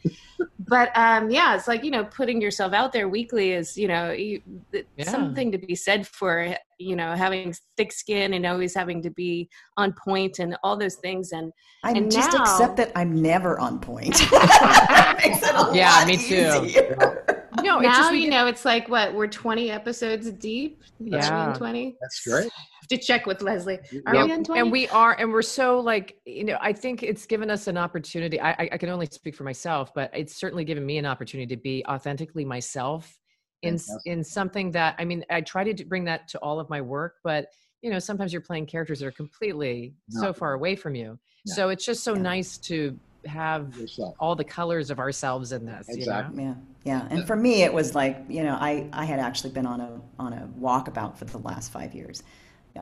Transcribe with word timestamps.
but 0.68 0.90
um, 0.96 1.30
yeah, 1.30 1.56
it's 1.56 1.66
like 1.66 1.82
you 1.82 1.90
know, 1.90 2.04
putting 2.04 2.40
yourself 2.42 2.72
out 2.74 2.92
there 2.92 3.08
weekly 3.08 3.52
is 3.52 3.76
you 3.76 3.88
know 3.88 4.12
you, 4.12 4.42
Yeah. 4.72 5.10
something 5.10 5.50
to 5.52 5.58
be 5.58 5.74
said 5.74 6.06
for 6.06 6.54
you 6.78 6.94
know 6.94 7.14
having 7.14 7.54
thick 7.78 7.90
skin 7.92 8.34
and 8.34 8.44
always 8.44 8.74
having 8.74 9.02
to 9.02 9.10
be 9.10 9.48
on 9.78 9.94
point 9.94 10.38
and 10.40 10.56
all 10.62 10.76
those 10.76 10.96
things. 10.96 11.32
And 11.32 11.50
I 11.82 11.92
And 11.92 12.10
just 12.12 12.32
now- 12.34 12.42
accept 12.42 12.76
that 12.76 12.92
I'm 12.94 13.20
never 13.22 13.58
on 13.58 13.80
point. 13.80 14.20
Makes 14.30 15.42
it 15.42 15.54
a 15.54 15.70
Yeah, 15.72 15.90
lot 15.98 16.06
me 16.06 16.16
too. 16.18 17.34
Easier. 17.58 17.70
No, 17.72 17.78
it's 17.78 17.88
now 17.88 17.94
just 17.94 18.10
we 18.12 18.18
you 18.24 18.30
know 18.30 18.46
it's 18.46 18.64
like 18.64 18.88
what 18.88 19.14
we're 19.14 19.26
twenty 19.28 19.70
episodes 19.70 20.30
deep. 20.30 20.82
Yeah. 20.98 21.54
twenty. 21.56 21.96
That's 22.00 22.20
great. 22.26 22.44
Have 22.52 22.88
to 22.90 22.98
check 22.98 23.26
with 23.26 23.42
Lesley. 23.42 23.78
Are 24.06 24.14
Yeah. 24.14 24.24
we 24.24 24.32
on 24.32 24.44
twenty? 24.44 24.60
and 24.60 24.72
we 24.72 24.88
are 24.88 25.14
and 25.18 25.30
we're 25.32 25.42
so 25.42 25.78
like 25.80 26.16
you 26.24 26.44
know 26.44 26.56
i 26.60 26.72
think 26.72 27.02
it's 27.02 27.26
given 27.26 27.50
us 27.50 27.66
an 27.66 27.76
opportunity 27.76 28.40
I, 28.40 28.50
I 28.52 28.68
i 28.72 28.78
can 28.78 28.88
only 28.88 29.06
speak 29.06 29.34
for 29.36 29.44
myself 29.44 29.92
but 29.94 30.10
it's 30.14 30.36
certainly 30.40 30.64
given 30.64 30.84
me 30.86 30.96
an 30.98 31.04
opportunity 31.06 31.54
to 31.54 31.60
be 31.60 31.84
authentically 31.88 32.44
myself 32.44 33.18
in 33.62 33.74
Fantastic. 33.78 34.00
in 34.06 34.24
something 34.24 34.70
that 34.72 34.94
i 34.98 35.04
mean 35.04 35.24
i 35.30 35.40
try 35.40 35.70
to 35.70 35.84
bring 35.84 36.04
that 36.04 36.28
to 36.28 36.38
all 36.38 36.58
of 36.60 36.70
my 36.70 36.80
work 36.80 37.16
but 37.24 37.46
you 37.82 37.90
know 37.90 37.98
sometimes 37.98 38.32
you're 38.32 38.40
playing 38.42 38.66
characters 38.66 39.00
that 39.00 39.06
are 39.06 39.12
completely 39.12 39.94
so 40.08 40.32
far 40.32 40.54
away 40.54 40.74
from 40.76 40.94
you 40.94 41.18
Yeah. 41.44 41.54
so 41.54 41.68
it's 41.68 41.84
just 41.84 42.02
so 42.04 42.14
Yeah. 42.14 42.22
nice 42.22 42.56
to 42.58 42.98
have 43.28 43.76
Yourself. 43.76 44.14
all 44.18 44.34
the 44.34 44.44
colors 44.44 44.90
of 44.90 44.98
ourselves 44.98 45.52
in 45.52 45.66
this 45.66 45.88
Exactly. 45.88 46.44
Yeah, 46.44 46.54
yeah. 46.84 47.08
And 47.10 47.26
for 47.26 47.36
me, 47.36 47.62
it 47.62 47.72
was 47.72 47.94
like 47.94 48.24
you 48.28 48.42
know, 48.42 48.56
I 48.60 48.88
I 48.92 49.04
had 49.04 49.20
actually 49.20 49.50
been 49.52 49.66
on 49.66 49.80
a 49.80 50.00
on 50.18 50.32
a 50.32 50.48
walkabout 50.60 51.16
for 51.16 51.24
the 51.26 51.38
last 51.38 51.72
five 51.72 51.94
years. 51.94 52.22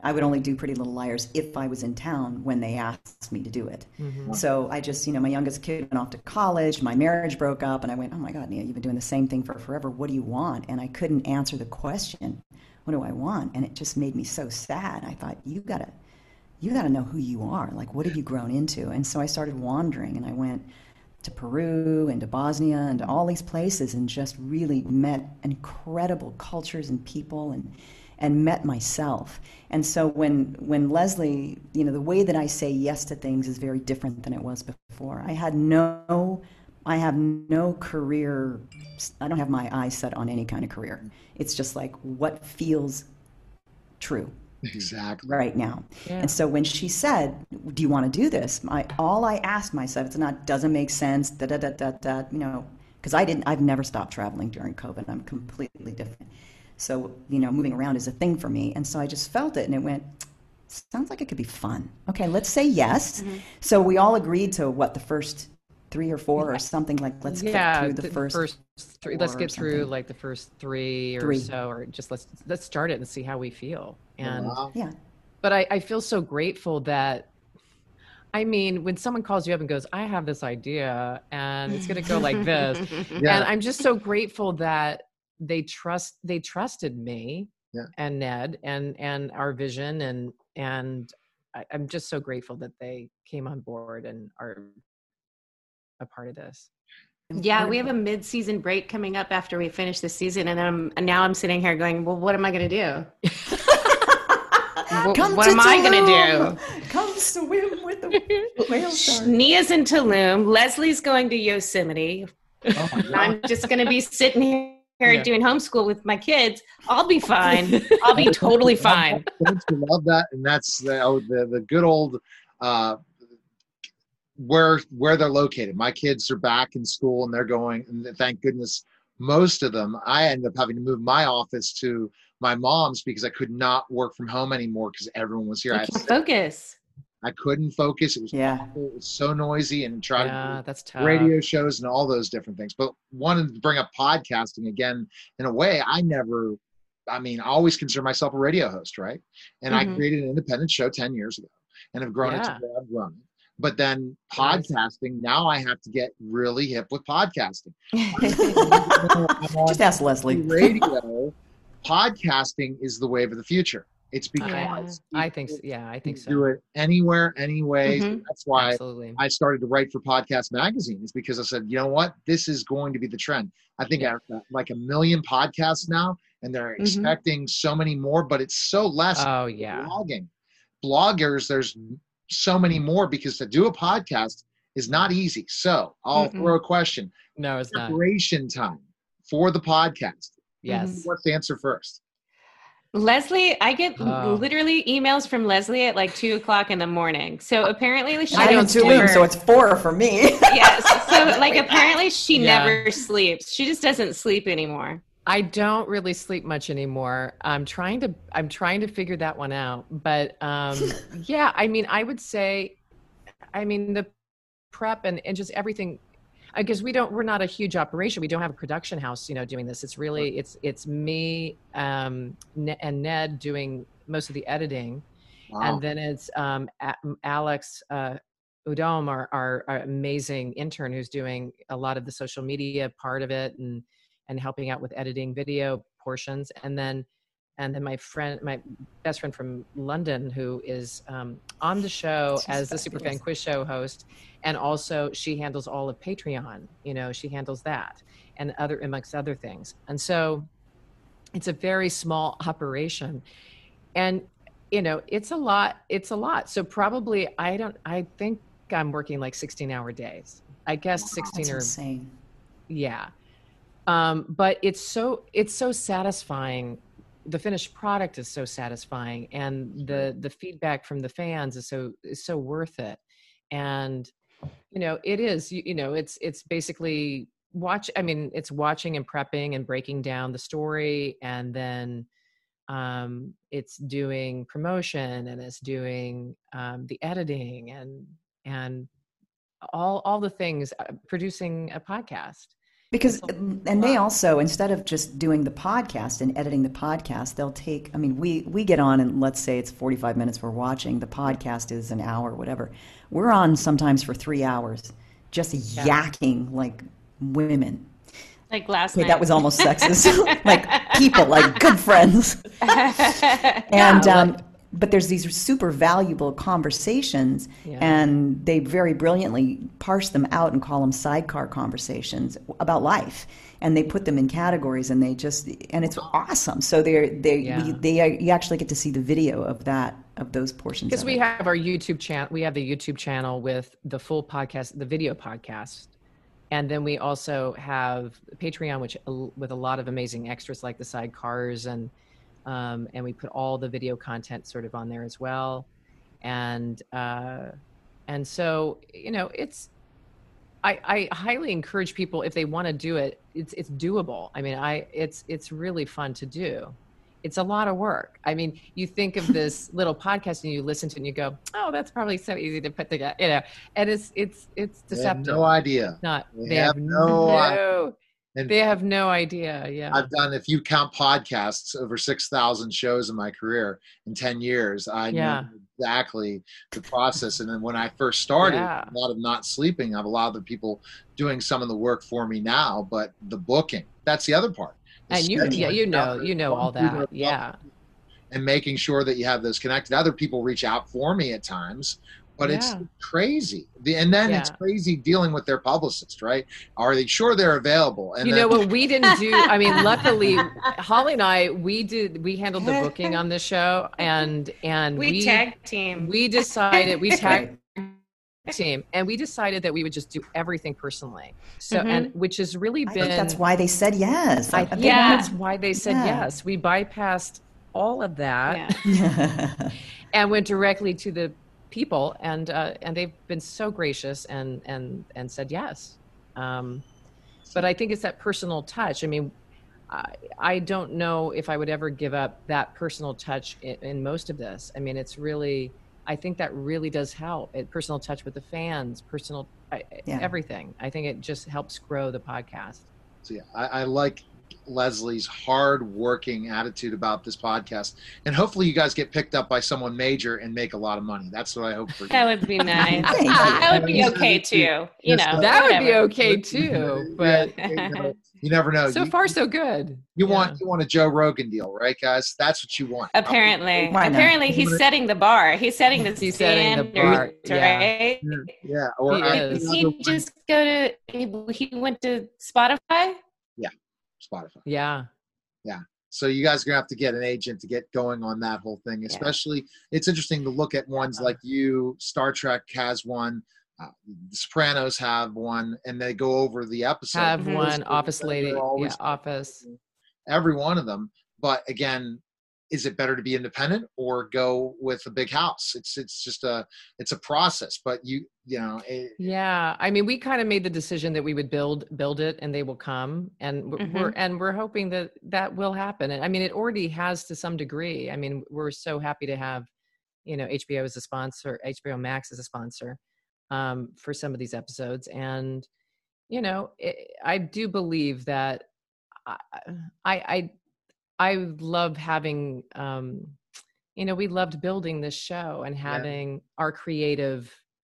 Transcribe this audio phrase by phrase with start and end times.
[0.03, 3.31] I would only do Pretty Little Liars if I was in town when they asked
[3.31, 3.85] me to do it.
[3.97, 4.35] you know Mhm.
[4.35, 7.63] So I just, you know, my youngest kid went off to college, my marriage broke
[7.63, 9.57] up, and I went, oh my God, Nia, you've been doing the same thing for
[9.57, 9.89] forever.
[9.89, 10.65] What do you want?
[10.69, 12.43] And I couldn't answer the question,
[12.83, 13.55] what do I want?
[13.55, 15.03] And it just made me so sad.
[15.03, 15.91] I thought, you gotta,
[16.59, 17.69] you gotta know who you are.
[17.73, 18.89] Like, what have you grown into?
[18.89, 20.65] And so I started wandering, and I went
[21.23, 26.33] to Peru and to Bosnia and to all these places, and just really met incredible
[26.37, 27.71] cultures and people and
[28.19, 29.39] and met myself.
[29.69, 33.47] And so when when Lesley, you know, the way that I say yes to things
[33.47, 35.23] is very different than it was before.
[35.25, 36.41] I had no
[36.85, 38.59] I have no career
[39.21, 41.03] I don't have my eyes set on any kind of career.
[41.35, 43.05] It's just like what feels
[43.99, 44.31] true
[44.63, 45.29] Exactly.
[45.29, 45.83] right now.
[46.07, 46.19] Yeah.
[46.21, 47.35] And so when she said,
[47.73, 50.89] "Do you want to do this?" My all I asked myself, it's not doesn't make
[50.89, 52.65] sense, da da da da da, you know,
[52.99, 53.43] because I didn't.
[53.45, 55.07] I've never stopped traveling during COVID.
[55.07, 56.31] I'm completely different.
[56.77, 59.57] So you know, moving around is a thing for me, and so I just felt
[59.57, 60.03] it, and it went.
[60.69, 61.89] Sounds like it could be fun.
[62.09, 63.21] Okay, let's say yes.
[63.21, 63.37] Mm-hmm.
[63.61, 65.47] So we all agreed to what the first
[65.91, 67.23] three or four or something like.
[67.23, 68.57] Let's yeah get through the, the first.
[69.01, 71.39] three let's get through like the first three or Three.
[71.39, 74.71] so or just let's let's start it and see how we feel Oh, and Wow.
[74.75, 74.91] Yeah,
[75.41, 77.29] but I, I feel so grateful that
[78.33, 81.87] I mean, when someone calls you up and goes, I have this idea and it's
[81.87, 82.77] gonna go like this.
[83.21, 83.35] Yeah.
[83.35, 85.03] And I'm just so grateful that
[85.39, 87.85] they trust they trusted me Yeah.
[87.97, 91.11] and Ned and and our vision and and
[91.55, 94.63] I, I'm just so grateful that they came on board and are
[95.99, 96.69] a part of this.
[97.33, 100.93] Yeah, we have a mid-season break coming up after we finish this season, and I'm
[100.95, 103.31] and now I'm sitting here going, well, what am I going to do?
[105.05, 106.89] What, Come what to am I going to do?
[106.89, 108.95] Come swim with the whale do?
[108.95, 109.27] shark.
[109.27, 110.45] Nia's in Tulum.
[110.47, 112.25] Lesley's going to Yosemite.
[112.65, 113.01] Oh.
[113.15, 115.23] I'm just going to be sitting here Yeah.
[115.23, 116.61] doing homeschool with my kids.
[116.89, 117.85] I'll be fine.
[118.03, 119.23] I'll be totally fine.
[119.71, 120.27] Love that?
[120.31, 122.19] And that's the oh, the, the good old
[122.61, 122.95] uh,
[124.37, 125.75] where where they're located.
[125.75, 128.85] My kids are back in school and they're going, and thank goodness,
[129.19, 129.97] most of them.
[130.05, 133.89] I ended up having to move my office to my mom's because I could not
[133.91, 135.73] work from home anymore because everyone was here.
[135.73, 136.75] I, I had can to- focus.
[137.23, 138.15] I couldn't focus.
[138.15, 138.59] It was Yeah.
[138.61, 138.85] awful.
[138.89, 141.03] It was so noisy and trying to Yeah, do that's tough.
[141.03, 142.75] radio shows and all those different things.
[142.75, 145.07] But wanted to bring up podcasting again
[145.39, 146.53] in a way I never
[147.09, 149.21] I mean, I always consider myself a radio host, right?
[149.61, 149.95] And I Mhm.
[149.95, 151.47] created an independent show 10 years ago
[151.93, 152.41] and have grown Yeah.
[152.57, 153.26] it to where I've grown it.
[153.59, 157.73] But then podcasting, now I have to get really hip with podcasting.
[159.67, 160.37] Just ask Lesley.
[160.41, 161.33] radio,
[161.85, 163.87] podcasting is the wave of the future.
[164.11, 164.45] It's Yeah,
[164.77, 165.57] because I think so.
[165.63, 168.03] yeah, I think so do it anywhere, anyways.
[168.03, 168.21] Mhm.
[168.29, 169.13] That's why Absolutely.
[169.19, 172.47] I started to write for Podcast Magazine is because I said, you know what, this
[172.47, 173.51] is going to be the trend.
[173.79, 176.81] I think I have uh, like a million podcasts now, and they're Mhm.
[176.81, 179.83] expecting so many more, but it's so less Oh yeah.
[179.83, 180.27] blogging.
[180.85, 181.75] Bloggers, there's
[182.29, 184.43] so many more because to do a podcast
[184.75, 185.45] is not easy.
[185.49, 186.33] So I'll Mm-mm.
[186.33, 187.89] throw a question: No, it's not.
[187.89, 188.79] preparation time
[189.29, 190.31] for the podcast.
[190.63, 190.89] Yes.
[190.89, 191.09] Mm-hmm.
[191.09, 192.01] Let's answer first.
[192.93, 194.37] Lesley, I get Oh.
[194.39, 197.39] literally emails from Lesley at like two o'clock in the morning.
[197.39, 200.21] So apparently she I don't never- sleep, so it's four for me.
[200.41, 200.83] yes.
[201.09, 202.59] So like apparently she Yeah.
[202.65, 203.51] never sleeps.
[203.51, 205.03] She just doesn't sleep anymore.
[205.27, 207.33] I don't really sleep much anymore.
[207.41, 209.85] I'm trying to I'm trying to figure that one out.
[209.91, 210.77] But um
[211.23, 212.77] yeah, I mean I would say
[213.53, 214.05] I mean the
[214.71, 215.99] prep and, and just everything
[216.55, 218.21] because we don't we're not a huge operation.
[218.21, 219.83] We don't have a production house, you know, doing this.
[219.83, 225.03] It's really it's it's me um and Ned doing most of the editing
[225.49, 225.61] Wow.
[225.61, 226.69] and then it's um,
[227.23, 228.15] Alex uh,
[228.67, 233.21] Udom, our, our, our amazing intern, who's doing a lot of the social media part
[233.21, 233.81] of it and
[234.29, 237.05] and helping out with editing video portions, and then
[237.59, 238.59] and then my friend, my
[239.01, 243.19] best friend from London, who is um, on the show She's as the Superfan.
[243.19, 244.05] Quiz Show host,
[244.43, 246.67] and also she handles all of Patreon.
[246.83, 248.03] You know, she handles that
[248.37, 250.47] and other amongst other things, and so
[251.33, 253.21] it's a very small operation,
[253.95, 254.21] and
[254.71, 258.39] you know it's a lot it's a lot so probably i don't i think
[258.71, 262.11] i'm working like 16 hour days i guess 16 That's or insane.
[262.67, 263.07] yeah
[263.87, 266.77] um but it's so it's so satisfying.
[267.25, 271.91] The finished product is so satisfying and the the feedback from the fans is so
[272.03, 272.99] is so worth it.
[273.51, 274.09] And
[274.71, 278.97] you know it is you, you know it's it's basically watch i mean it's watching
[278.97, 282.05] and prepping and breaking down the story and then
[282.67, 288.05] um it's doing promotion and it's doing um the editing and
[288.45, 288.87] and
[289.73, 292.47] all all the things uh, producing a podcast
[292.89, 297.51] Because, and they also, instead of just doing the podcast and editing the podcast, they'll
[297.51, 300.99] take, I mean, we, we get on and let's say it's 45 minutes we're watching.
[300.99, 302.71] The podcast is an hour, whatever.
[303.11, 304.93] We're on sometimes for three hours,
[305.31, 306.81] just yakking like
[307.19, 307.85] women.
[308.49, 309.07] Like last Okay, night.
[309.09, 310.05] that was almost sexist.
[310.45, 312.41] like people, like good friends.
[312.61, 314.37] And Yeah, um,
[314.73, 317.77] but there's these super valuable conversations, Yeah.
[317.81, 323.27] and they very brilliantly parse them out and call them sidecar conversations about life.
[323.61, 326.61] And they put them in categories, and they just and it's awesome.
[326.61, 327.63] So they're they Yeah.
[327.65, 330.89] we, they you actually get to see the video of that of those portions.
[330.89, 331.19] because we it.
[331.21, 335.13] have our youtube channel we have the youtube channel with the full podcast the video
[335.13, 335.85] podcast
[336.49, 340.83] and then we also have patreon which with a lot of amazing extras like the
[340.83, 341.91] sidecars and
[342.47, 345.67] um, and we put all the video content sort of on there as well
[346.23, 347.45] and uh,
[348.07, 349.69] and so you know it's
[350.63, 354.41] I, I highly encourage people if they want to do it it's it's doable i
[354.41, 356.73] mean i it's it's really fun to do
[357.23, 358.19] it's a lot of work.
[358.23, 361.11] I mean, you think of this little podcast and you listen to it and you
[361.11, 363.41] go, "Oh, that's probably so easy to put together," you know.
[363.75, 365.35] And it's it's it's They have deceptive.
[365.35, 365.99] no idea.
[366.01, 367.95] Not They they, have have, no no.
[368.37, 369.67] And- they have no idea.
[369.69, 369.89] Yeah.
[369.93, 374.87] I've done, if you count podcasts, over 6,000 shows in my career in 10 years.
[374.87, 375.41] I Yeah.
[375.51, 377.39] knew exactly the process.
[377.39, 378.83] And then when I first started, Yeah.
[378.87, 380.81] a lot of not sleeping, I have a lot of the people
[381.15, 384.75] doing some of the work for me now, but the booking, that's the other part.
[385.09, 387.07] The and you, yeah, you know, you know all that.
[387.11, 387.55] Yeah.
[388.31, 389.95] And making sure that you have those connected.
[389.95, 391.99] Other people reach out for me at times,
[392.37, 393.67] but it's crazy.
[393.81, 396.45] The, and then it's crazy dealing with their publicist, right?
[396.77, 398.13] Are they sure they're available?
[398.15, 400.35] And you then, know what we didn't do i mean luckily
[400.77, 405.23] holly and i we did we handled the booking on the show and and we,
[405.23, 406.07] tag team.
[406.07, 407.57] we decided we tag
[408.51, 411.85] team and we decided that we would just do everything personally so Mhm.
[411.85, 414.53] and which has really I been think that's why they said yes.
[414.53, 415.15] I I think Yeah.
[415.15, 416.05] that's why they said Yeah.
[416.05, 416.45] yes.
[416.45, 417.41] We bypassed
[417.73, 419.69] all of that yeah.
[420.13, 421.31] and went directly to the
[421.69, 425.97] people, and uh, and they've been so gracious and and and said yes.
[426.35, 426.83] Um,
[427.53, 429.03] but I think it's that personal touch.
[429.03, 429.31] I mean,
[429.89, 434.03] I, I don't know if I would ever give up that personal touch in, in
[434.03, 434.71] most of this.
[434.75, 435.71] I mean, it's really.
[436.09, 437.53] I think that really does help.
[437.53, 440.19] It, personal touch with the fans, personal I, Yeah.
[440.21, 440.73] everything.
[440.79, 442.79] I think it just helps grow the podcast.
[443.23, 444.23] So yeah, I, I like
[444.65, 447.95] Lesley's hard-working attitude about this podcast,
[448.25, 451.03] and hopefully you guys get picked up by someone major and make a lot of
[451.03, 451.29] money.
[451.31, 452.09] that's what I hope for you.
[452.09, 453.05] That would be nice.
[453.05, 453.33] Thank you.
[453.33, 454.87] that would be okay too.
[455.03, 458.91] You know, That would be okay too, but Yeah, you, know, you never know.
[458.91, 459.97] so you, far so good.
[460.15, 460.33] you Yeah.
[460.33, 462.35] want you want a Joe Rogan deal, right, guys?
[462.37, 463.11] That's what you want.
[463.13, 465.53] Apparently, apparently he's setting the bar.
[465.53, 467.77] He's setting the He's setting the bar, standards, yeah.
[467.77, 468.19] right?
[468.63, 470.93] Yeah, or He I- Did he just go to?
[471.07, 471.31] He,
[471.69, 473.13] he went to Spotify.
[474.21, 474.61] Spotify.
[474.65, 475.05] Yeah.
[475.63, 475.79] Yeah.
[476.09, 478.61] So you guys are gonna have to get an agent to get going on that
[478.61, 479.05] whole thing.
[479.05, 481.95] Especially, it's interesting to look at ones like you.
[481.99, 483.41] Star Trek has one.
[483.79, 483.89] Uh,
[484.31, 487.19] the Sopranos have one, and they go over the episode.
[487.19, 487.53] Have Mhm.
[487.55, 488.47] one office lady.
[488.47, 489.67] Yeah, office.
[490.27, 491.11] every one of them.
[491.39, 492.21] But again,
[492.69, 495.73] is it better to be independent or go with a big house?
[495.75, 496.65] It's it's just a
[496.99, 499.75] it's a process but you you know it, yeah.
[499.79, 502.53] I mean we kind of made the decision that we would build build it and
[502.53, 504.13] they will come and we're Mhm.
[504.15, 506.11] and we're hoping that that will happen.
[506.11, 508.11] And i mean it already has to some degree.
[508.11, 509.65] I mean we're so happy to have
[510.25, 512.97] you know hbo as a sponsor hbo max as a sponsor
[513.49, 515.07] um, for some of these episodes.
[515.07, 515.65] And
[516.29, 518.63] you know it, i do believe that
[519.25, 519.37] I,
[520.05, 520.49] I
[521.19, 523.25] i love having um
[523.95, 527.53] you know we loved building this show and having our creative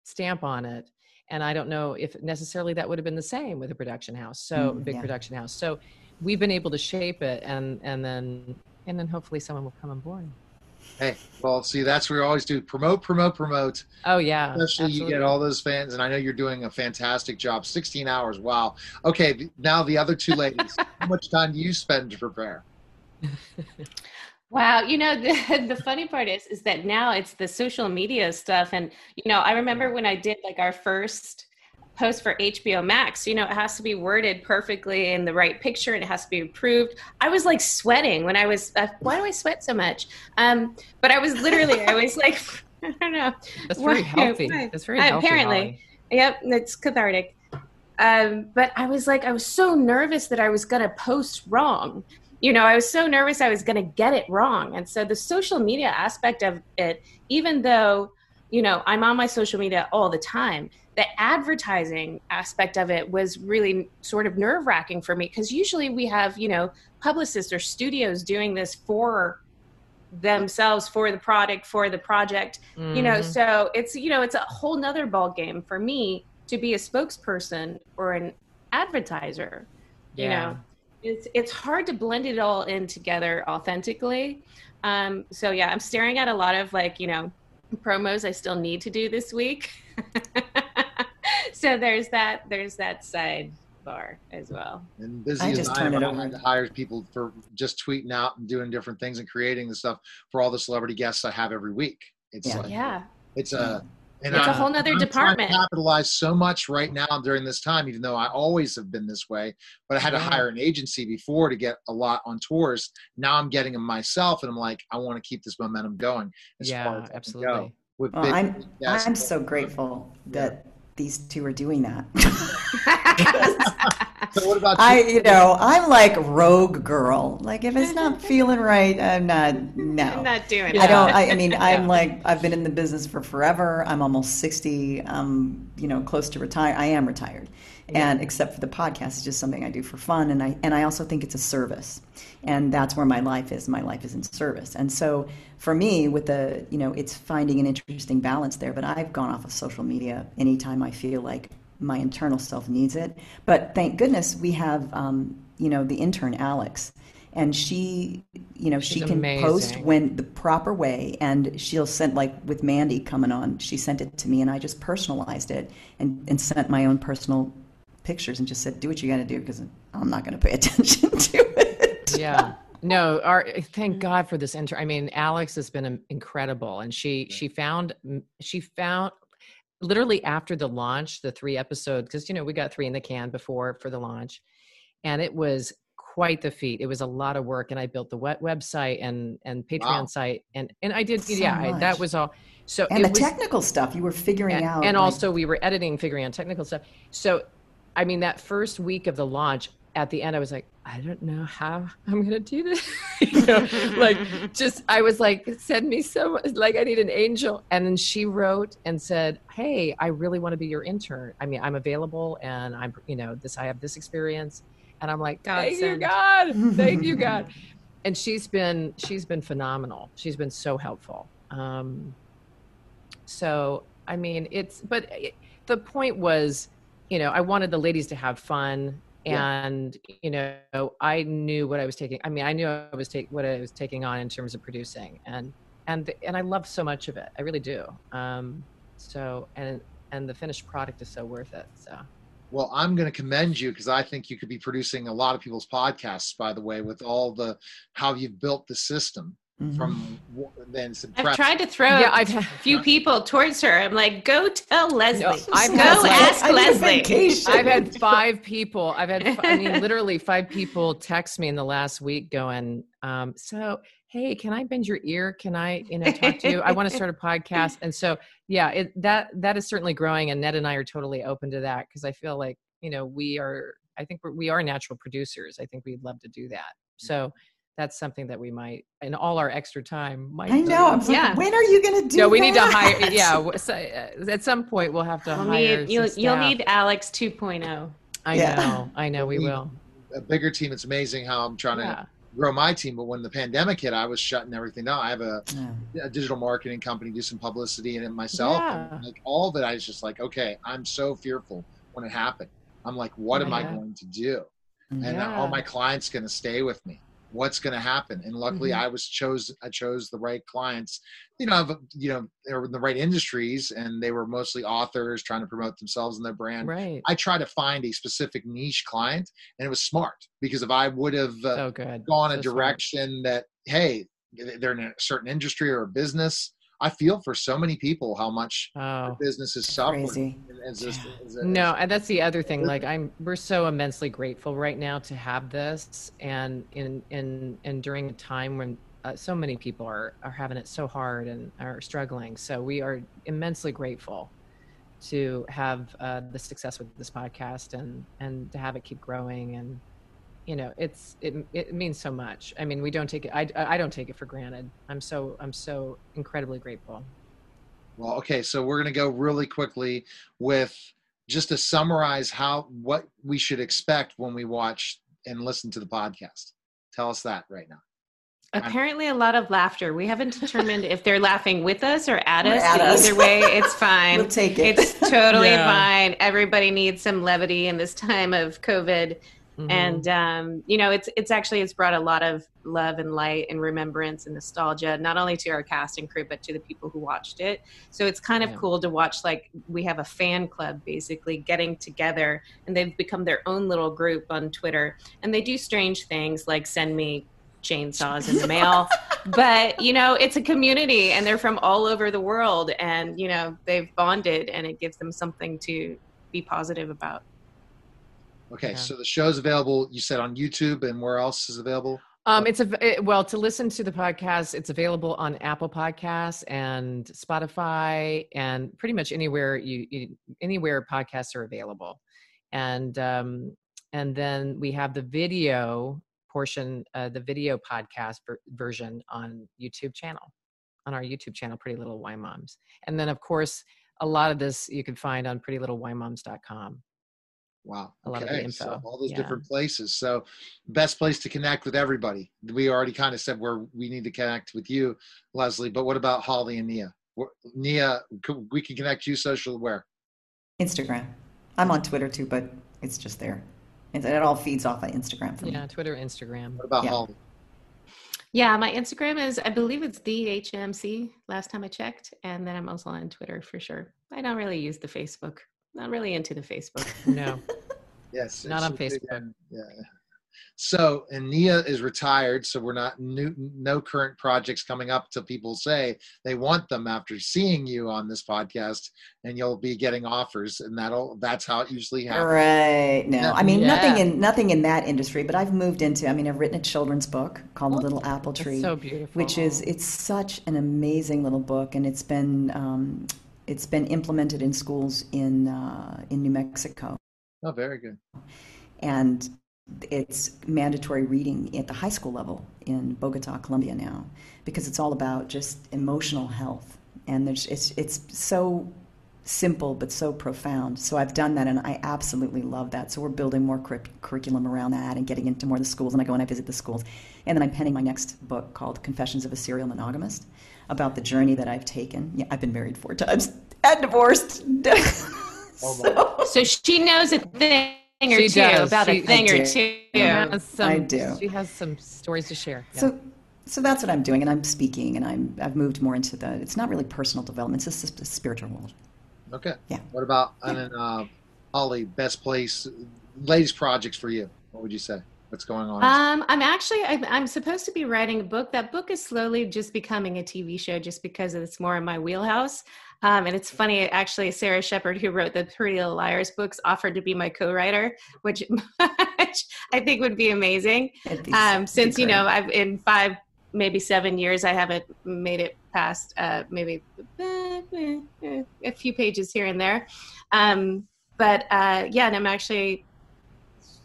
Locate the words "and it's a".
104.25-104.51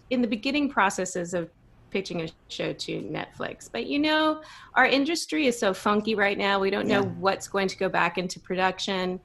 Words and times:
in 0.10 0.22
the 0.22 0.28
beginning 0.28 0.70
processes 0.70 1.34
of 1.36 1.50
pitching 1.94 2.22
a 2.24 2.28
show 2.50 2.74
to 2.74 3.02
Netflix. 3.04 3.70
But 3.72 3.86
you 3.88 4.00
know, 4.00 4.42
our 4.76 4.86
industry 4.86 5.48
is 5.48 5.58
so 5.60 5.74
funky 5.74 6.16
right 6.16 6.38
now. 6.38 6.60
We 6.60 6.72
don't 6.72 6.88
know 6.88 7.04
Yeah. 7.04 7.10
what's 7.26 7.48
going 7.48 7.68
to 7.70 7.78
go 7.78 7.88
back 7.88 8.18
into 8.18 8.40
production, 8.42 9.20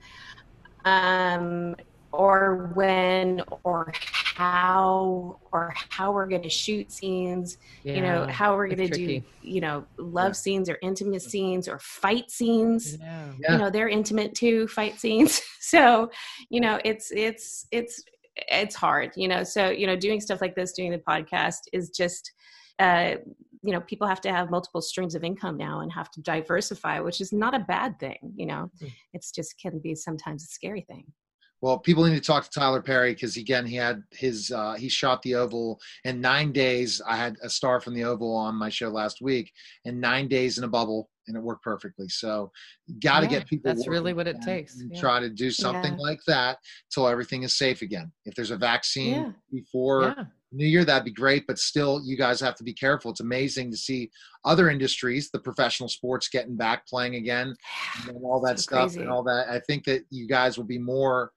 um, 0.85 1.75
or 2.13 2.73
when, 2.75 3.43
or 3.65 3.93
how, 4.35 5.39
or 5.53 5.75
how 5.91 6.11
we're 6.13 6.27
going 6.27 6.43
to 6.43 6.49
shoot 6.49 6.91
scenes. 6.91 7.59
You 7.85 8.01
know, 8.03 8.27
how 8.31 8.55
we're 8.57 8.69
going 8.69 8.89
to 8.91 8.97
do, 8.97 9.21
you 9.43 9.61
know, 9.61 9.87
love 9.99 10.29
Yeah. 10.31 10.33
scenes 10.33 10.69
or 10.71 10.79
intimate 10.83 11.23
scenes 11.23 11.69
or 11.69 11.79
fight 11.81 12.31
scenes 12.31 12.97
Yeah. 13.01 13.33
Yeah. 13.41 13.53
you 13.53 13.59
know 13.59 13.71
they're 13.71 13.89
intimate 13.89 14.35
too 14.35 14.67
fight 14.69 14.99
scenes 14.99 15.41
so 15.61 16.11
you 16.51 16.61
know 16.61 16.81
it's 16.85 17.11
it's 17.13 17.67
it's 17.71 18.03
it's 18.51 18.75
hard 18.75 19.13
you 19.17 19.29
know 19.29 19.43
so 19.45 19.69
you 19.71 19.87
know 19.87 19.95
doing 19.97 20.21
stuff 20.21 20.41
like 20.41 20.55
this 20.57 20.73
doing 20.73 20.91
the 20.91 20.99
podcast 20.99 21.59
is 21.73 21.91
just 21.91 22.33
uh 22.79 23.15
you 23.63 23.73
know 23.73 23.81
people 23.81 24.07
have 24.07 24.21
to 24.21 24.31
have 24.33 24.51
multiple 24.51 24.81
streams 24.81 25.15
of 25.15 25.25
income 25.25 25.57
now 25.57 25.81
and 25.81 25.93
have 25.93 26.11
to 26.13 26.21
diversify 26.23 27.01
which 27.01 27.21
is 27.21 27.33
not 27.33 27.55
a 27.55 27.59
bad 27.61 27.99
thing 27.99 28.19
you 28.37 28.47
know 28.47 28.71
Mm. 28.83 28.93
it's 29.13 29.31
just 29.33 29.59
can 29.61 29.79
be 29.81 29.95
sometimes 29.95 30.45
a 30.45 30.47
scary 30.47 30.83
thing 30.83 31.07
Well, 31.61 31.79
people 31.81 32.05
need 32.05 32.15
to 32.15 32.21
talk 32.33 32.45
to 32.45 32.51
Tyler 32.61 32.81
Perry 32.81 33.13
because 33.15 33.37
again, 33.37 33.67
he 33.67 33.75
had 33.75 33.97
his 34.13 34.53
uh, 34.53 34.75
he 34.83 34.89
shot 34.89 35.19
the 35.23 35.35
Oval 35.35 35.81
in 36.05 36.21
nine 36.21 36.53
days. 36.53 37.03
I 37.13 37.17
had 37.25 37.35
a 37.43 37.51
star 37.51 37.81
from 37.81 37.95
the 37.95 38.05
Oval 38.05 38.33
on 38.47 38.55
my 38.55 38.69
show 38.79 38.91
last 39.01 39.17
week, 39.21 39.47
in 39.85 39.99
nine 39.99 40.29
days 40.29 40.59
in 40.59 40.63
a 40.63 40.69
bubble, 40.69 41.11
and 41.27 41.37
it 41.37 41.43
worked 41.43 41.65
perfectly. 41.65 42.09
So, 42.09 42.53
got 43.01 43.21
to 43.23 43.27
Yeah, 43.27 43.31
get 43.41 43.49
people. 43.49 43.69
that's 43.75 43.89
really 43.89 44.15
what 44.19 44.29
it 44.29 44.41
takes, 44.41 44.73
yeah. 44.81 45.01
Try 45.01 45.19
to 45.19 45.29
do 45.45 45.51
something 45.51 45.95
Yeah. 45.99 46.07
like 46.09 46.21
that 46.29 46.59
till 46.93 47.09
everything 47.09 47.43
is 47.43 47.57
safe 47.65 47.83
again. 47.83 48.13
If 48.25 48.33
there's 48.37 48.53
a 48.53 48.57
vaccine 48.73 49.23
Yeah. 49.23 49.33
before 49.59 50.15
Yeah. 50.17 50.25
New 50.53 50.67
Year, 50.67 50.85
that'd 50.85 51.05
be 51.05 51.11
great. 51.11 51.47
But 51.47 51.59
still, 51.59 52.01
you 52.05 52.17
guys 52.17 52.41
have 52.41 52.55
to 52.57 52.65
be 52.65 52.73
careful. 52.73 53.11
It's 53.11 53.21
amazing 53.21 53.71
to 53.71 53.77
see 53.77 54.11
other 54.45 54.71
industries, 54.71 55.31
the 55.31 55.39
professional 55.39 55.89
sports, 55.89 56.29
getting 56.29 56.57
back 56.57 56.87
playing 56.87 57.17
again 57.17 57.55
and 58.09 58.17
all 58.25 58.41
that 58.47 58.59
So 58.59 58.63
stuff 58.63 58.89
crazy. 58.91 59.01
and 59.01 59.11
all 59.11 59.23
that. 59.25 59.49
I 59.51 59.61
think 59.61 59.85
that 59.85 60.03
you 60.11 60.27
guys 60.27 60.57
will 60.57 60.65
be 60.65 60.79
more 60.79 61.33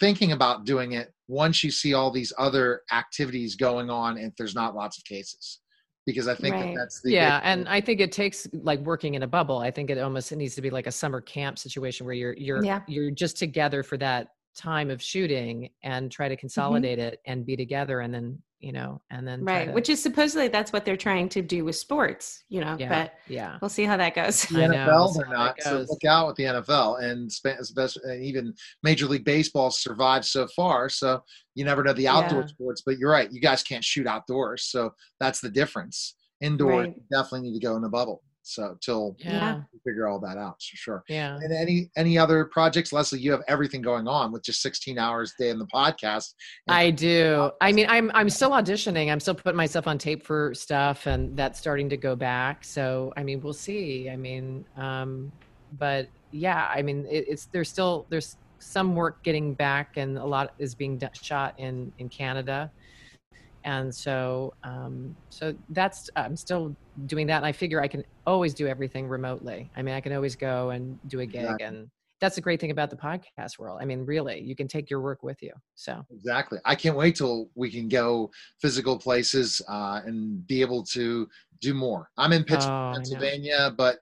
thinking 0.00 0.32
about 0.32 0.64
doing 0.64 0.92
it 0.92 1.12
once 1.28 1.62
you 1.62 1.70
see 1.70 1.94
all 1.94 2.10
these 2.10 2.32
other 2.36 2.82
activities 2.92 3.54
going 3.54 3.90
on 3.90 4.18
if 4.18 4.34
there's 4.36 4.54
not 4.54 4.74
lots 4.74 4.98
of 4.98 5.04
cases. 5.04 5.60
Because 6.06 6.28
I 6.28 6.34
think 6.34 6.54
Right. 6.54 6.74
that 6.74 6.80
that's 6.80 7.00
the 7.00 7.12
yeah 7.12 7.38
big- 7.40 7.46
and 7.46 7.68
i 7.68 7.80
think 7.80 7.98
it 8.00 8.12
takes 8.12 8.46
like 8.52 8.78
working 8.80 9.14
in 9.14 9.22
a 9.22 9.26
bubble 9.26 9.56
i 9.58 9.70
think 9.70 9.88
it 9.88 9.96
almost 9.96 10.32
it 10.32 10.36
needs 10.36 10.54
to 10.54 10.60
be 10.60 10.68
like 10.68 10.86
a 10.86 10.92
summer 10.92 11.22
camp 11.22 11.58
situation 11.58 12.04
where 12.04 12.14
you're 12.14 12.34
you're 12.34 12.62
Yeah. 12.62 12.82
you're 12.86 13.10
just 13.10 13.38
together 13.38 13.82
for 13.82 13.96
that 13.96 14.28
time 14.54 14.90
of 14.90 15.02
shooting 15.02 15.70
and 15.82 16.10
try 16.10 16.26
Mm-hmm. 16.26 16.30
to 16.32 16.36
consolidate 16.36 16.98
it 16.98 17.20
and 17.26 17.44
be 17.44 17.56
together 17.56 18.00
and 18.00 18.14
then 18.14 18.38
you 18.60 18.72
know 18.72 19.02
and 19.10 19.26
then 19.28 19.44
right 19.44 19.66
to- 19.66 19.72
which 19.72 19.90
is 19.90 20.02
supposedly 20.02 20.48
that's 20.48 20.72
what 20.72 20.84
they're 20.86 20.96
trying 20.96 21.28
to 21.28 21.42
do 21.42 21.64
with 21.66 21.76
sports 21.76 22.44
you 22.48 22.60
know 22.62 22.76
yeah 22.78 22.88
but 22.88 23.14
yeah 23.28 23.58
we'll 23.60 23.68
see 23.68 23.84
how 23.84 23.96
that 23.96 24.14
goes 24.14 24.42
the 24.44 24.64
I 24.64 24.66
know, 24.68 24.74
NFL 24.74 24.86
we'll 24.88 25.12
they're 25.12 25.26
not. 25.28 25.60
So 25.62 25.84
look 25.88 26.04
out 26.06 26.28
with 26.28 26.36
the 26.36 26.44
NFL 26.44 27.02
and 27.02 27.30
and 28.06 28.22
even 28.24 28.54
Major 28.82 29.06
League 29.06 29.24
Baseball 29.24 29.70
survived 29.70 30.24
so 30.24 30.46
far. 30.56 30.88
So 30.88 31.22
you 31.54 31.64
never 31.64 31.82
know 31.84 31.92
the 31.92 32.08
outdoor 32.08 32.40
Yeah. 32.42 32.46
sports, 32.46 32.82
but 32.86 32.96
you're 32.98 33.10
right. 33.10 33.30
You 33.30 33.40
guys 33.40 33.62
can't 33.62 33.84
shoot 33.84 34.06
outdoors, 34.06 34.64
so 34.64 34.92
that's 35.20 35.40
the 35.40 35.50
difference. 35.50 36.14
Indoors, 36.40 36.86
Right. 36.86 36.96
you 36.96 37.02
definitely 37.10 37.50
need 37.50 37.60
to 37.60 37.66
go 37.66 37.76
in 37.76 37.84
a 37.84 37.88
bubble. 37.88 38.22
So 38.44 38.76
till 38.80 39.16
yeah 39.18 39.62
figure 39.86 40.06
all 40.06 40.20
that 40.20 40.36
out 40.36 40.62
for 40.62 40.76
sure. 40.76 41.04
yeah 41.08 41.36
And 41.36 41.52
any 41.52 41.90
any 41.96 42.18
other 42.18 42.44
projects, 42.44 42.92
Lesley? 42.92 43.18
You 43.18 43.32
have 43.32 43.42
everything 43.48 43.82
going 43.82 44.06
on 44.06 44.32
with 44.32 44.42
just 44.42 44.60
16 44.62 44.98
hours 44.98 45.34
a 45.38 45.42
day 45.42 45.50
in 45.50 45.58
the 45.58 45.66
podcast. 45.66 46.34
I 46.68 46.90
do. 46.90 47.50
I 47.60 47.72
mean, 47.72 47.86
I'm 47.88 48.10
I'm 48.14 48.28
still 48.28 48.50
auditioning. 48.50 49.10
I'm 49.10 49.20
still 49.20 49.34
putting 49.34 49.56
myself 49.56 49.86
on 49.86 49.98
tape 49.98 50.22
for 50.22 50.54
stuff, 50.54 51.06
and 51.06 51.36
that's 51.36 51.58
starting 51.58 51.88
to 51.88 51.96
go 51.96 52.14
back. 52.14 52.64
So, 52.64 53.12
I 53.16 53.22
mean, 53.22 53.40
we'll 53.40 53.52
see. 53.52 54.10
I 54.10 54.16
mean, 54.16 54.64
um, 54.76 55.32
but 55.78 56.08
yeah, 56.30 56.70
I 56.74 56.82
mean, 56.82 57.06
it, 57.10 57.24
it's 57.28 57.46
there's 57.46 57.68
still 57.70 58.06
there's 58.10 58.36
some 58.58 58.94
work 58.94 59.22
getting 59.22 59.54
back, 59.54 59.96
and 59.96 60.18
a 60.18 60.24
lot 60.24 60.52
is 60.58 60.74
being 60.74 61.00
shot 61.20 61.54
in 61.58 61.92
in 61.98 62.08
Canada, 62.08 62.70
and 63.64 63.94
so 63.94 64.54
um, 64.62 65.16
so 65.30 65.54
that's 65.70 66.08
I'm 66.16 66.36
still 66.36 66.74
doing 67.06 67.26
that, 67.28 67.38
and 67.38 67.46
I 67.46 67.52
figure 67.52 67.82
I 67.82 67.88
can 67.88 68.04
always 68.26 68.54
do 68.54 68.66
everything 68.66 69.08
remotely. 69.08 69.70
I 69.76 69.82
mean, 69.82 69.94
I 69.94 70.00
can 70.00 70.12
always 70.12 70.36
go 70.36 70.70
and 70.70 70.98
do 71.08 71.20
a 71.20 71.26
gig, 71.26 71.42
Exactly. 71.42 71.66
and 71.66 71.90
that's 72.20 72.36
the 72.36 72.40
great 72.40 72.60
thing 72.60 72.70
about 72.70 72.90
the 72.90 72.96
podcast 72.96 73.58
world. 73.58 73.78
I 73.82 73.84
mean, 73.84 74.06
really, 74.06 74.40
you 74.40 74.54
can 74.54 74.68
take 74.68 74.88
your 74.88 75.00
work 75.00 75.22
with 75.22 75.42
you. 75.42 75.52
So. 75.74 76.06
Exactly. 76.10 76.58
I 76.64 76.74
can't 76.74 76.96
wait 76.96 77.16
till 77.16 77.50
we 77.54 77.70
can 77.70 77.88
go 77.88 78.30
physical 78.60 78.98
places 78.98 79.60
uh, 79.68 80.00
and 80.06 80.46
be 80.46 80.60
able 80.62 80.84
to 80.84 81.28
do 81.60 81.74
more. 81.74 82.08
I'm 82.16 82.32
in 82.32 82.44
Pittsburgh, 82.44 82.72
Oh, 82.72 82.92
Pennsylvania, 82.94 83.74
but 83.76 83.98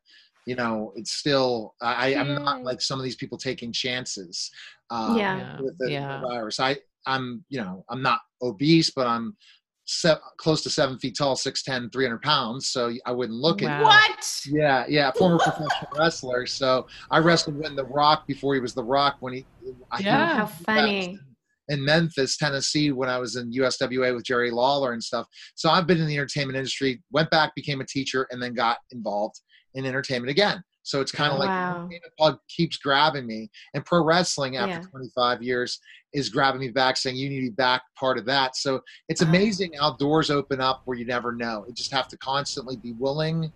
you 0.46 0.56
know, 0.56 0.92
it's 0.96 1.12
still 1.12 1.74
I, 1.80 2.14
I'm 2.14 2.34
not 2.34 2.62
like 2.64 2.80
some 2.80 2.98
of 2.98 3.04
these 3.04 3.16
people 3.16 3.38
taking 3.38 3.72
chances. 3.72 4.50
Uh, 4.90 5.14
Yeah. 5.16 5.38
Yeah. 5.38 5.60
With 5.60 5.78
the, 5.78 5.86
the 5.86 5.92
yeah. 5.92 6.20
virus, 6.20 6.60
I 6.60 6.76
I'm 7.06 7.44
you 7.48 7.60
know 7.60 7.84
I'm 7.88 8.02
not 8.02 8.20
obese, 8.42 8.90
but 8.90 9.06
I'm 9.06 9.36
se- 9.84 10.16
close 10.38 10.62
to 10.62 10.70
seven 10.70 10.98
feet 10.98 11.16
tall, 11.16 11.36
6'10", 11.36 11.92
300 11.92 12.22
pounds. 12.22 12.68
So 12.68 12.92
I 13.06 13.12
wouldn't 13.12 13.38
look 13.38 13.62
it. 13.62 13.66
Wow. 13.66 13.82
what 13.82 14.26
Yeah, 14.46 14.84
yeah, 14.88 15.10
former 15.12 15.38
professional 15.38 15.90
wrestler. 15.98 16.46
So 16.46 16.86
I 17.10 17.18
wrestled 17.18 17.56
with 17.56 17.76
The 17.76 17.84
Rock 17.84 18.26
before 18.26 18.54
he 18.54 18.60
was 18.60 18.74
The 18.74 18.84
Rock 18.84 19.16
when 19.20 19.34
he. 19.34 19.46
I 19.90 20.00
Yeah. 20.00 20.36
how 20.36 20.46
funny 20.46 21.18
in 21.68 21.84
Memphis, 21.84 22.36
Tennessee, 22.36 22.90
when 22.90 23.08
I 23.08 23.18
was 23.18 23.36
in 23.36 23.50
USWA 23.52 24.14
with 24.14 24.24
Jerry 24.24 24.50
Lawler 24.50 24.92
and 24.92 25.02
stuff. 25.02 25.26
So 25.54 25.70
I've 25.70 25.86
been 25.86 26.00
in 26.00 26.06
the 26.06 26.16
entertainment 26.16 26.56
industry, 26.56 27.02
went 27.12 27.30
back, 27.30 27.54
became 27.54 27.80
a 27.80 27.86
teacher, 27.86 28.26
and 28.30 28.42
then 28.42 28.52
got 28.52 28.78
involved 28.90 29.40
in 29.74 29.86
entertainment 29.86 30.30
again. 30.30 30.62
So 30.82 31.00
it's 31.00 31.12
kind 31.12 31.30
of 31.32 31.36
oh, 31.36 31.40
like 31.40 31.48
Wow. 31.48 31.88
the 31.90 32.10
plug 32.18 32.38
keeps 32.48 32.76
grabbing 32.76 33.26
me. 33.26 33.50
And 33.74 33.84
pro 33.84 34.02
wrestling 34.02 34.56
after 34.56 34.78
Yeah. 34.80 34.88
25 34.90 35.42
years 35.42 35.78
is 36.12 36.28
grabbing 36.28 36.60
me 36.60 36.68
back, 36.70 36.96
saying 36.96 37.16
you 37.16 37.28
need 37.28 37.40
to 37.40 37.50
be 37.50 37.54
back 37.54 37.82
part 37.98 38.18
of 38.18 38.24
that. 38.26 38.56
So 38.56 38.80
it's 39.08 39.22
amazing 39.22 39.72
how 39.78 39.96
doors 39.96 40.30
open 40.30 40.60
up 40.60 40.82
where 40.84 40.96
you 40.98 41.06
never 41.06 41.32
know. 41.32 41.64
You 41.66 41.74
just 41.74 41.92
have 41.92 42.08
to 42.08 42.18
constantly 42.18 42.76
be 42.76 42.92
willing 42.92 43.52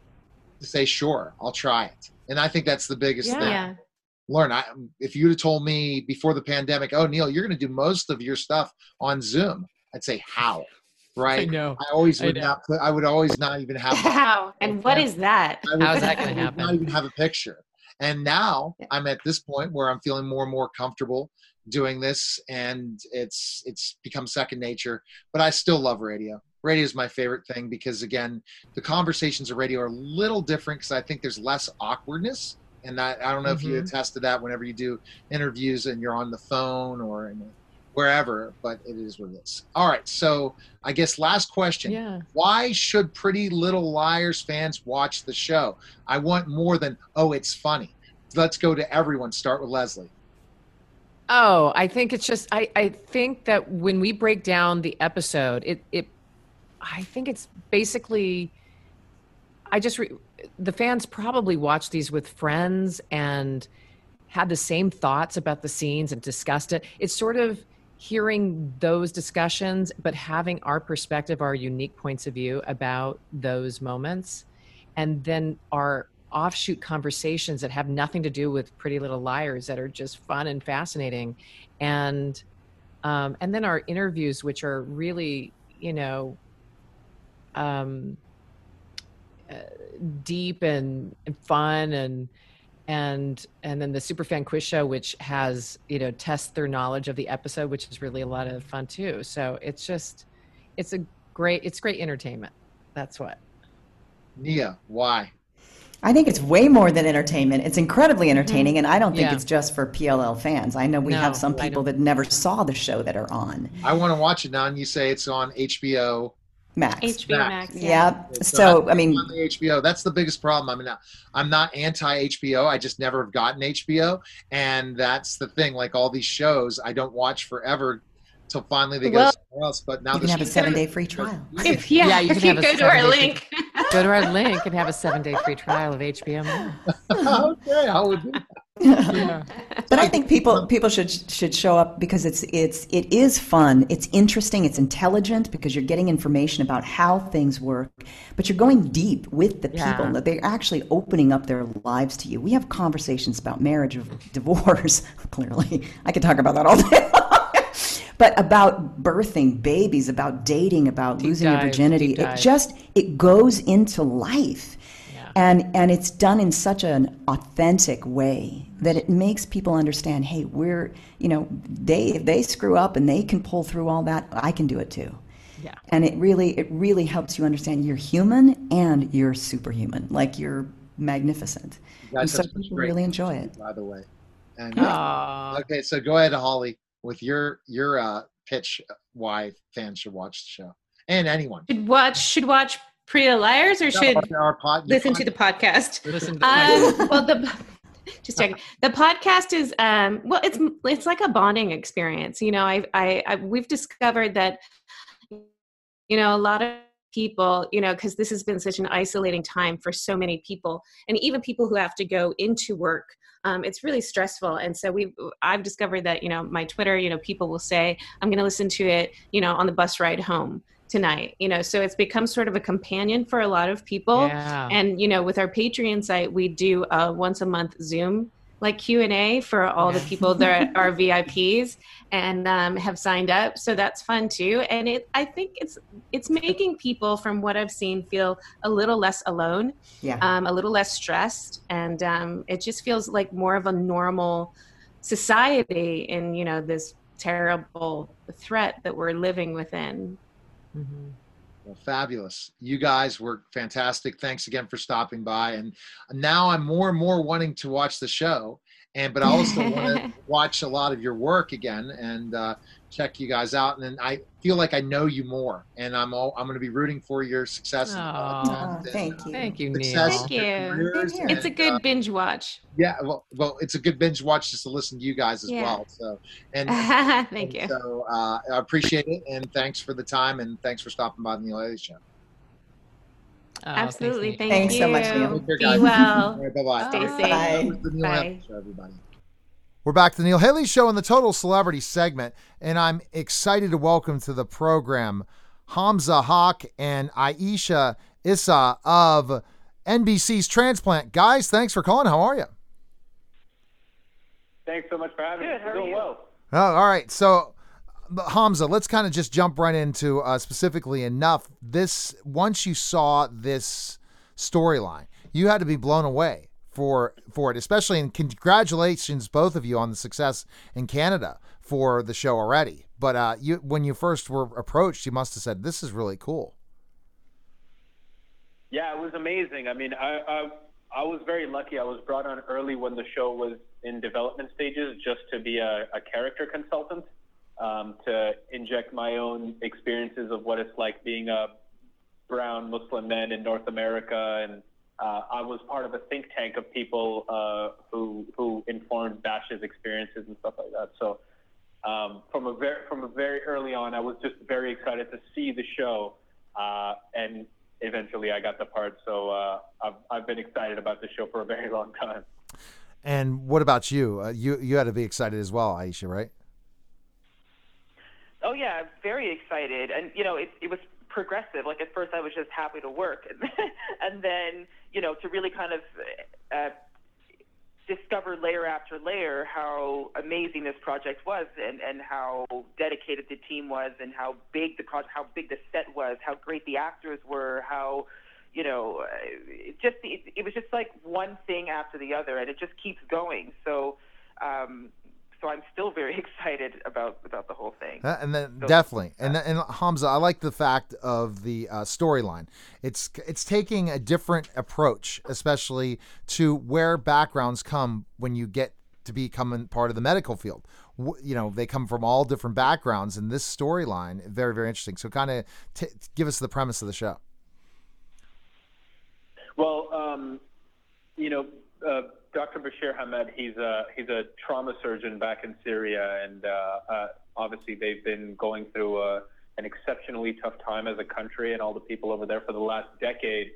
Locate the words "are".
29.80-29.86, 79.78-79.88, 84.64-84.82, 113.16-113.30, 230.76-230.92, 302.18-302.36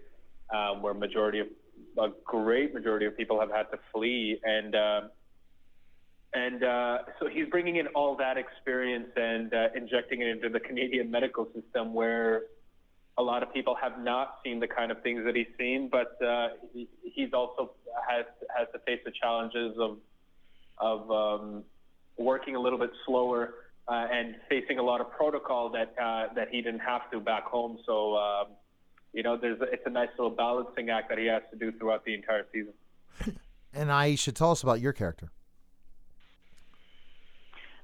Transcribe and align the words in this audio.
um, 0.49 0.81
where 0.81 0.95
majority 0.95 1.41
of 1.41 1.49
a 1.99 2.09
great 2.25 2.73
majority 2.73 3.05
of 3.05 3.15
people 3.19 3.39
have 3.39 3.51
had 3.51 3.65
to 3.65 3.79
flee, 3.93 4.41
and 4.45 4.75
uh, 4.75 5.01
and 6.33 6.65
uh, 6.65 6.99
so 7.19 7.29
he's 7.29 7.49
bringing 7.51 7.77
in 7.77 7.87
all 7.89 8.17
that 8.17 8.39
experience 8.39 9.11
and 9.15 9.53
uh, 9.53 9.67
injecting 9.77 10.23
it 10.23 10.29
into 10.29 10.49
the 10.49 10.61
Canadian 10.61 11.11
medical 11.11 11.47
system, 11.55 11.93
where 11.93 12.45
a 13.21 13.23
lot 13.23 13.43
of 13.43 13.53
people 13.53 13.77
have 13.81 14.03
not 14.03 14.39
seen 14.43 14.61
the 14.61 14.67
kind 14.67 14.91
of 14.91 15.03
things 15.03 15.25
that 15.27 15.37
he's 15.37 15.53
seen, 15.59 15.91
but 15.93 16.17
uh, 16.27 16.49
he, 16.73 16.89
he's 17.03 17.33
also 17.35 17.73
has 18.09 18.25
has 18.57 18.67
to 18.73 18.79
face 18.81 19.01
the 19.05 19.13
challenges 19.13 19.77
of 19.79 19.99
of 20.79 21.11
um, 21.11 21.65
working 22.17 22.57
a 22.57 22.61
little 22.61 22.79
bit 22.79 22.91
slower 23.05 23.55
uh, 23.87 24.07
and 24.11 24.37
facing 24.49 24.79
a 24.79 24.83
lot 24.83 25.03
of 25.03 25.11
protocol 25.11 25.69
that 25.69 25.95
uh, 26.03 26.33
that 26.35 26.49
he 26.51 26.63
didn't 26.63 26.81
have 26.81 27.11
to 27.11 27.21
back 27.21 27.45
home. 27.45 27.79
So 27.85 28.17
um, 28.17 28.47
you 29.13 29.23
know, 29.23 29.37
there's 29.37 29.59
it's 29.61 29.83
a 29.85 29.91
nice 29.91 30.09
little 30.19 30.35
balancing 30.35 30.89
act 30.89 31.11
that 31.11 31.19
he 31.19 31.27
has 31.27 31.43
to 31.53 31.59
do 31.59 31.71
throughout 31.79 32.05
the 32.05 32.15
entire 32.15 32.47
season. 32.53 32.73
And 33.73 33.89
Aisha, 33.89 34.35
tell 34.35 34.51
us 34.51 34.65
about 34.65 34.81
your 34.81 34.93
character. 34.93 35.31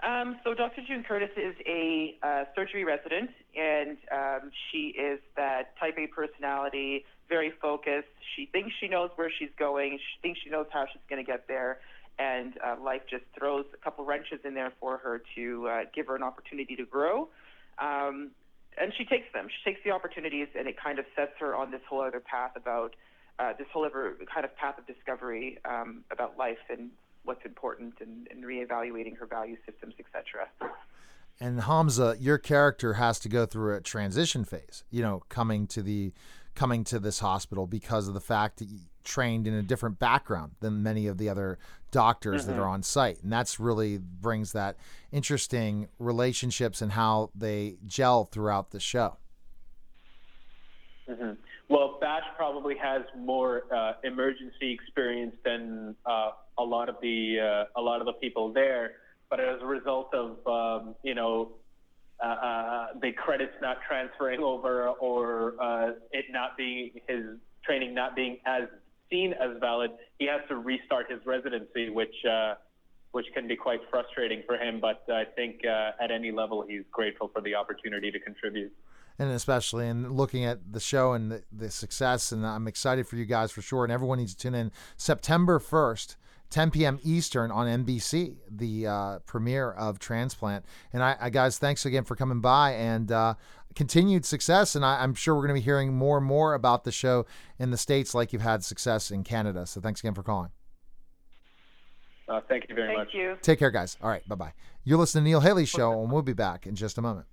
Um, 0.02 0.38
so 0.44 0.52
Dr. 0.52 0.82
June 0.86 1.04
Curtis 1.06 1.30
is 1.36 1.54
a 1.66 2.16
uh, 2.22 2.44
surgery 2.54 2.84
resident, 2.84 3.30
and 3.56 3.96
um, 4.12 4.50
she 4.70 4.88
is 4.88 5.20
that 5.36 5.76
type 5.78 5.94
A 5.98 6.06
personality, 6.06 7.04
very 7.28 7.52
focused. 7.62 8.08
She 8.36 8.46
thinks 8.46 8.72
she 8.78 8.88
knows 8.88 9.10
where 9.16 9.30
she's 9.38 9.50
going. 9.58 9.98
She 9.98 10.20
thinks 10.20 10.40
she 10.44 10.50
knows 10.50 10.66
how 10.70 10.84
she's 10.92 11.02
going 11.08 11.24
to 11.24 11.30
get 11.30 11.48
there, 11.48 11.80
and 12.18 12.54
uh, 12.64 12.76
life 12.82 13.02
just 13.08 13.24
throws 13.38 13.64
a 13.72 13.78
couple 13.78 14.04
wrenches 14.04 14.40
in 14.44 14.54
there 14.54 14.72
for 14.80 14.98
her 14.98 15.22
to 15.34 15.68
uh, 15.68 15.80
give 15.94 16.08
her 16.08 16.16
an 16.16 16.22
opportunity 16.22 16.76
to 16.76 16.84
grow. 16.84 17.28
Um, 17.78 18.32
and 18.78 18.92
she 18.98 19.06
takes 19.06 19.32
them. 19.32 19.48
She 19.48 19.70
takes 19.70 19.82
the 19.82 19.92
opportunities, 19.92 20.48
and 20.56 20.68
it 20.68 20.76
kind 20.78 20.98
of 20.98 21.06
sets 21.16 21.32
her 21.40 21.56
on 21.56 21.70
this 21.70 21.80
whole 21.88 22.02
other 22.02 22.20
path 22.20 22.52
about 22.54 22.94
uh, 23.38 23.52
this 23.58 23.66
whole 23.72 23.84
other 23.84 24.16
kind 24.32 24.44
of 24.44 24.54
path 24.56 24.78
of 24.78 24.86
discovery 24.86 25.58
um, 25.64 26.04
about 26.10 26.38
life 26.38 26.58
and 26.70 26.90
what's 27.26 27.44
important 27.44 27.94
and, 28.00 28.28
and 28.30 28.44
reevaluating 28.44 29.16
her 29.18 29.26
value 29.26 29.56
systems, 29.68 29.94
etc. 29.98 30.48
And 31.38 31.60
Hamza, 31.62 32.16
your 32.18 32.38
character 32.38 32.94
has 32.94 33.18
to 33.20 33.28
go 33.28 33.44
through 33.44 33.74
a 33.76 33.80
transition 33.80 34.44
phase. 34.44 34.84
You 34.90 35.02
know, 35.02 35.22
coming 35.28 35.66
to 35.68 35.82
the 35.82 36.12
coming 36.54 36.84
to 36.84 36.98
this 36.98 37.18
hospital 37.18 37.66
because 37.66 38.08
of 38.08 38.14
the 38.14 38.20
fact 38.20 38.58
that 38.58 38.68
you 38.68 38.78
trained 39.04 39.46
in 39.46 39.54
a 39.54 39.62
different 39.62 39.98
background 39.98 40.52
than 40.60 40.82
many 40.82 41.06
of 41.06 41.18
the 41.18 41.28
other 41.28 41.58
doctors 41.90 42.46
that 42.46 42.58
are 42.58 42.66
on 42.66 42.82
site, 42.82 43.22
and 43.22 43.32
that's 43.32 43.60
really 43.60 43.98
brings 43.98 44.52
that 44.52 44.76
interesting 45.12 45.88
relationships 45.98 46.82
and 46.82 46.92
how 46.92 47.30
they 47.34 47.76
gel 47.86 48.24
throughout 48.24 48.70
the 48.70 48.80
show. 48.80 49.16
hmm 51.08 51.32
Well, 51.68 51.98
Bash 52.00 52.24
probably 52.36 52.76
has 52.76 53.02
more 53.16 53.64
uh, 53.72 53.92
emergency 54.02 54.72
experience 54.72 55.36
than 55.44 55.94
uh, 56.04 56.30
a 56.58 56.62
lot 56.64 56.88
of 56.88 56.96
the 57.00 57.38
uh, 57.40 57.80
a 57.80 57.82
lot 57.82 58.00
of 58.00 58.06
the 58.06 58.14
people 58.14 58.52
there. 58.52 58.92
But 59.28 59.40
as 59.40 59.60
a 59.60 59.66
result 59.66 60.14
of 60.14 60.46
um, 60.46 60.94
you 61.02 61.14
know 61.14 61.52
uh, 62.22 62.26
uh, 62.26 62.86
the 63.02 63.12
credits 63.12 63.52
not 63.60 63.78
transferring 63.86 64.40
over 64.40 64.88
or 64.88 65.54
uh, 65.60 65.92
it 66.12 66.26
not 66.30 66.56
being 66.56 66.92
his 67.06 67.24
training 67.64 67.94
not 67.94 68.16
being 68.16 68.38
as 68.46 68.62
seen 69.10 69.34
as 69.34 69.58
valid, 69.60 69.90
he 70.18 70.26
has 70.26 70.40
to 70.48 70.56
restart 70.56 71.10
his 71.10 71.20
residency, 71.26 71.90
which 71.90 72.14
uh, 72.28 72.54
which 73.12 73.26
can 73.34 73.46
be 73.46 73.56
quite 73.56 73.80
frustrating 73.90 74.42
for 74.46 74.56
him. 74.56 74.80
But 74.80 75.04
I 75.10 75.24
think 75.24 75.62
at 75.64 76.10
any 76.10 76.32
level, 76.32 76.64
he's 76.66 76.82
grateful 76.90 77.28
for 77.28 77.40
the 77.40 77.54
opportunity 77.54 78.10
to 78.10 78.20
contribute. 78.20 78.72
and 79.18 79.30
especially 79.30 79.88
in 79.88 80.12
looking 80.12 80.44
at 80.44 80.72
the 80.72 80.80
show 80.80 81.12
and 81.12 81.32
the, 81.32 81.42
the 81.50 81.70
success. 81.70 82.32
And 82.32 82.46
I'm 82.46 82.68
excited 82.68 83.06
for 83.06 83.16
you 83.16 83.24
guys 83.24 83.50
for 83.50 83.62
sure. 83.62 83.84
And 83.84 83.92
everyone 83.92 84.18
needs 84.18 84.34
to 84.34 84.38
tune 84.38 84.54
in 84.54 84.70
September 84.96 85.58
1st, 85.58 86.16
10 86.50 86.70
p.m. 86.70 86.98
Eastern 87.02 87.50
on 87.50 87.84
NBC, 87.84 88.36
the 88.50 88.86
uh, 88.86 89.18
premiere 89.20 89.72
of 89.72 89.98
Transplant. 89.98 90.64
And 90.92 91.02
I, 91.02 91.16
I, 91.20 91.30
guys, 91.30 91.58
thanks 91.58 91.84
again 91.84 92.04
for 92.04 92.16
coming 92.16 92.40
by 92.40 92.72
and 92.72 93.10
uh, 93.10 93.34
continued 93.74 94.24
success. 94.24 94.74
And 94.74 94.84
I, 94.84 95.02
I'm 95.02 95.14
sure 95.14 95.34
we're 95.34 95.46
going 95.46 95.56
to 95.56 95.60
be 95.60 95.64
hearing 95.64 95.94
more 95.94 96.18
and 96.18 96.26
more 96.26 96.54
about 96.54 96.84
the 96.84 96.92
show 96.92 97.26
in 97.58 97.70
the 97.70 97.76
States 97.76 98.14
like 98.14 98.32
you've 98.32 98.42
had 98.42 98.64
success 98.64 99.10
in 99.10 99.24
Canada. 99.24 99.66
So 99.66 99.80
thanks 99.80 100.00
again 100.00 100.14
for 100.14 100.22
calling. 100.22 100.50
Uh, 102.28 102.40
thank 102.48 102.68
you 102.68 102.74
very 102.74 102.88
Thank 102.88 102.98
much. 102.98 103.14
you. 103.14 103.36
Take 103.40 103.58
care, 103.58 103.70
guys. 103.70 103.96
All 104.02 104.08
right. 104.08 104.26
Bye 104.28 104.34
bye. 104.34 104.52
You're 104.82 104.98
listening 104.98 105.24
to 105.24 105.30
Neil 105.30 105.40
Haley 105.40 105.64
Show, 105.64 106.02
and 106.02 106.10
we'll 106.10 106.22
be 106.22 106.32
back 106.32 106.66
in 106.66 106.74
just 106.74 106.98
a 106.98 107.02
moment. 107.02 107.26